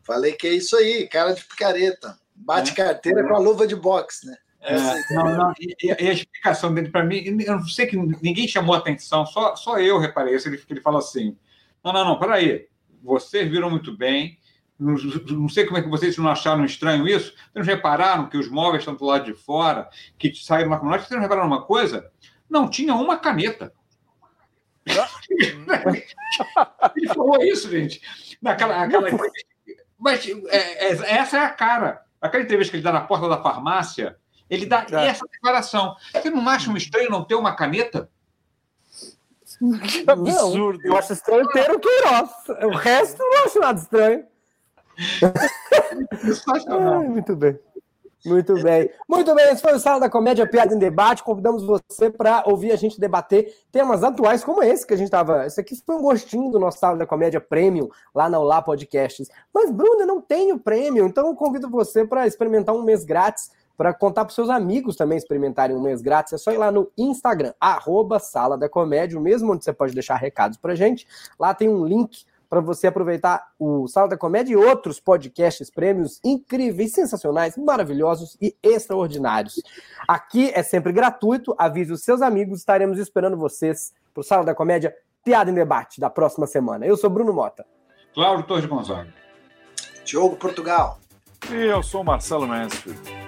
Falei 0.03 0.33
que 0.33 0.47
é 0.47 0.55
isso 0.55 0.77
aí, 0.77 1.07
cara 1.07 1.33
de 1.33 1.45
picareta. 1.45 2.19
Bate 2.35 2.73
é. 2.73 2.75
carteira 2.75 3.27
com 3.27 3.35
a 3.35 3.39
luva 3.39 3.67
de 3.67 3.77
boxe, 3.77 4.27
né? 4.27 4.37
É, 4.65 5.15
não, 5.15 5.37
não, 5.37 5.53
e, 5.59 5.75
e, 5.83 5.91
a 5.91 6.13
explicação 6.13 6.73
dele 6.73 6.89
para 6.89 7.05
mim, 7.05 7.21
eu 7.25 7.57
não 7.57 7.67
sei 7.67 7.85
que 7.85 7.97
ninguém 7.97 8.47
chamou 8.47 8.77
atenção, 8.77 9.27
só, 9.27 9.57
só 9.57 9.81
eu 9.81 9.99
reparei 9.99 10.37
isso. 10.37 10.49
Ele, 10.49 10.63
ele 10.71 10.81
fala 10.81 11.01
assim: 11.01 11.37
não, 11.83 11.93
não, 11.93 12.05
não, 12.05 12.19
peraí. 12.19 12.69
Vocês 13.03 13.51
viram 13.51 13.69
muito 13.69 13.97
bem. 13.97 14.39
Não, 14.79 14.95
não, 14.95 15.49
sei 15.49 15.65
como 15.65 15.79
é 15.79 15.83
que 15.83 15.89
vocês 15.89 16.17
não 16.17 16.29
acharam 16.29 16.65
estranho 16.65 17.09
isso. 17.09 17.33
Vocês 17.33 17.51
não 17.55 17.65
repararam 17.65 18.29
que 18.29 18.37
os 18.37 18.49
móveis 18.49 18.83
estão 18.83 18.95
do 18.95 19.05
lado 19.05 19.25
de 19.25 19.35
fora, 19.35 19.89
que 20.17 20.33
saíram 20.35 20.69
uma 20.69 20.79
comunidade? 20.79 21.09
Vocês 21.09 21.17
não 21.17 21.23
repararam 21.23 21.49
uma 21.49 21.65
coisa? 21.65 22.11
Não 22.49 22.71
tinha 22.71 22.95
uma 22.95 23.17
caneta. 23.17 23.73
Ele 26.97 27.09
falou 27.09 27.43
isso, 27.43 27.71
gente. 27.71 28.01
Naquela, 28.41 28.83
aquela... 28.83 29.09
Mas 29.99 30.27
é, 30.27 30.87
é, 30.87 31.17
essa 31.17 31.39
é 31.39 31.41
a 31.41 31.51
cara. 31.51 32.05
Aquela 32.23 32.45
entrevista 32.45 32.71
que 32.71 32.77
ele 32.77 32.85
dá 32.85 32.93
na 32.93 33.01
porta 33.01 33.29
da 33.29 33.43
farmácia, 33.43 34.17
ele 34.49 34.65
dá 34.65 34.87
é. 34.93 35.09
essa 35.09 35.27
declaração. 35.27 35.97
Você 36.13 36.31
não 36.31 36.49
acha 36.49 36.71
um 36.71 36.77
estranho 36.77 37.11
não 37.11 37.25
ter 37.25 37.35
uma 37.35 37.55
caneta? 37.57 38.09
Que 39.89 40.05
absurdo. 40.09 40.81
Eu 40.85 40.97
acho 40.97 41.13
estranho 41.13 41.47
ter 41.49 41.71
o 41.71 41.81
Queiroz. 41.81 42.31
O 42.63 42.77
resto 42.77 43.19
não 43.19 43.45
acho 43.45 43.61
nada 43.61 43.81
estranho. 43.81 44.25
Ai, 46.69 47.09
muito 47.09 47.35
bem. 47.35 47.59
Muito 48.25 48.55
bem. 48.63 48.89
Muito 49.09 49.35
bem, 49.35 49.51
esse 49.51 49.61
foi 49.61 49.75
o 49.75 49.79
Sala 49.79 49.99
da 49.99 50.09
Comédia 50.09 50.47
Piada 50.47 50.75
em 50.75 50.79
Debate. 50.79 51.25
Convidamos 51.25 51.65
você 51.65 52.09
para 52.09 52.45
ouvir 52.47 52.71
a 52.71 52.77
gente 52.77 53.01
debater 53.01 53.53
temas 53.73 54.05
atuais 54.05 54.45
como 54.45 54.63
esse 54.63 54.87
que 54.87 54.95
a 54.95 54.97
gente 54.97 55.07
estava. 55.07 55.45
Esse 55.47 55.61
aqui 55.61 55.75
foi 55.85 55.97
um 55.97 56.03
gostinho 56.03 56.51
do 56.51 56.59
nosso 56.59 56.79
Sala 56.79 56.97
da 56.97 57.07
Comédia 57.07 57.41
Premium 57.41 57.89
lá 58.15 58.29
na 58.31 58.39
Olá 58.39 58.63
Podcasts. 58.63 59.29
Mas, 59.53 59.71
Bruno, 59.71 60.03
eu 60.03 60.07
não 60.07 60.21
tenho 60.21 60.59
prêmio, 60.59 61.05
então 61.07 61.27
eu 61.27 61.35
convido 61.35 61.69
você 61.69 62.07
para 62.07 62.27
experimentar 62.27 62.75
um 62.75 62.83
mês 62.83 63.05
grátis 63.05 63.51
para 63.77 63.93
contar 63.93 64.25
para 64.25 64.35
seus 64.35 64.49
amigos 64.49 64.95
também 64.95 65.19
experimentarem 65.19 65.75
um 65.75 65.81
mês 65.81 66.01
grátis, 66.01 66.33
é 66.33 66.39
só 66.39 66.53
ir 66.53 66.59
lá 66.59 66.71
no 66.71 66.91
Instagram, 66.97 67.53
arroba 67.59 68.21
Sala 68.21 68.57
da 68.57 68.69
Comédia, 68.69 69.19
mesmo 69.19 69.53
onde 69.53 69.65
você 69.65 69.73
pode 69.73 69.93
deixar 69.93 70.17
recados 70.17 70.57
para 70.57 70.75
gente. 70.75 71.07
Lá 71.39 71.53
tem 71.53 71.69
um 71.69 71.85
link 71.85 72.25
para 72.53 72.61
você 72.61 72.87
aproveitar 72.87 73.49
o 73.59 73.89
Sala 73.89 74.11
da 74.11 74.17
Comédia 74.19 74.53
e 74.53 74.57
outros 74.57 75.01
podcasts 75.01 75.71
prêmios 75.71 76.21
incríveis, 76.23 76.93
sensacionais, 76.93 77.57
maravilhosos 77.57 78.37
e 78.43 78.55
extraordinários. 78.63 79.63
Aqui 80.07 80.53
é 80.55 80.63
sempre 80.63 80.93
gratuito, 80.93 81.55
avise 81.57 81.91
os 81.95 82.03
seus 82.03 82.21
amigos, 82.21 82.59
estaremos 82.59 82.99
esperando 82.99 83.39
vocês 83.39 83.95
para 84.13 84.21
o 84.21 84.23
Sala 84.23 84.45
da 84.45 84.55
Comédia 84.55 84.95
Piada 85.25 85.51
em 85.51 85.55
Debate 85.55 85.99
da 85.99 86.11
próxima 86.11 86.47
semana. 86.47 86.85
Eu 86.85 86.95
sou 86.95 87.09
Bruno 87.09 87.33
Mota. 87.33 87.65
Cláudio 88.13 88.45
Torres 88.45 88.67
Gonzaga. 88.67 89.15
Diogo 90.05 90.37
Portugal. 90.37 90.99
E 91.51 91.55
eu 91.55 91.83
sou 91.83 92.05
Marcelo 92.05 92.47
Mansfield. 92.47 93.22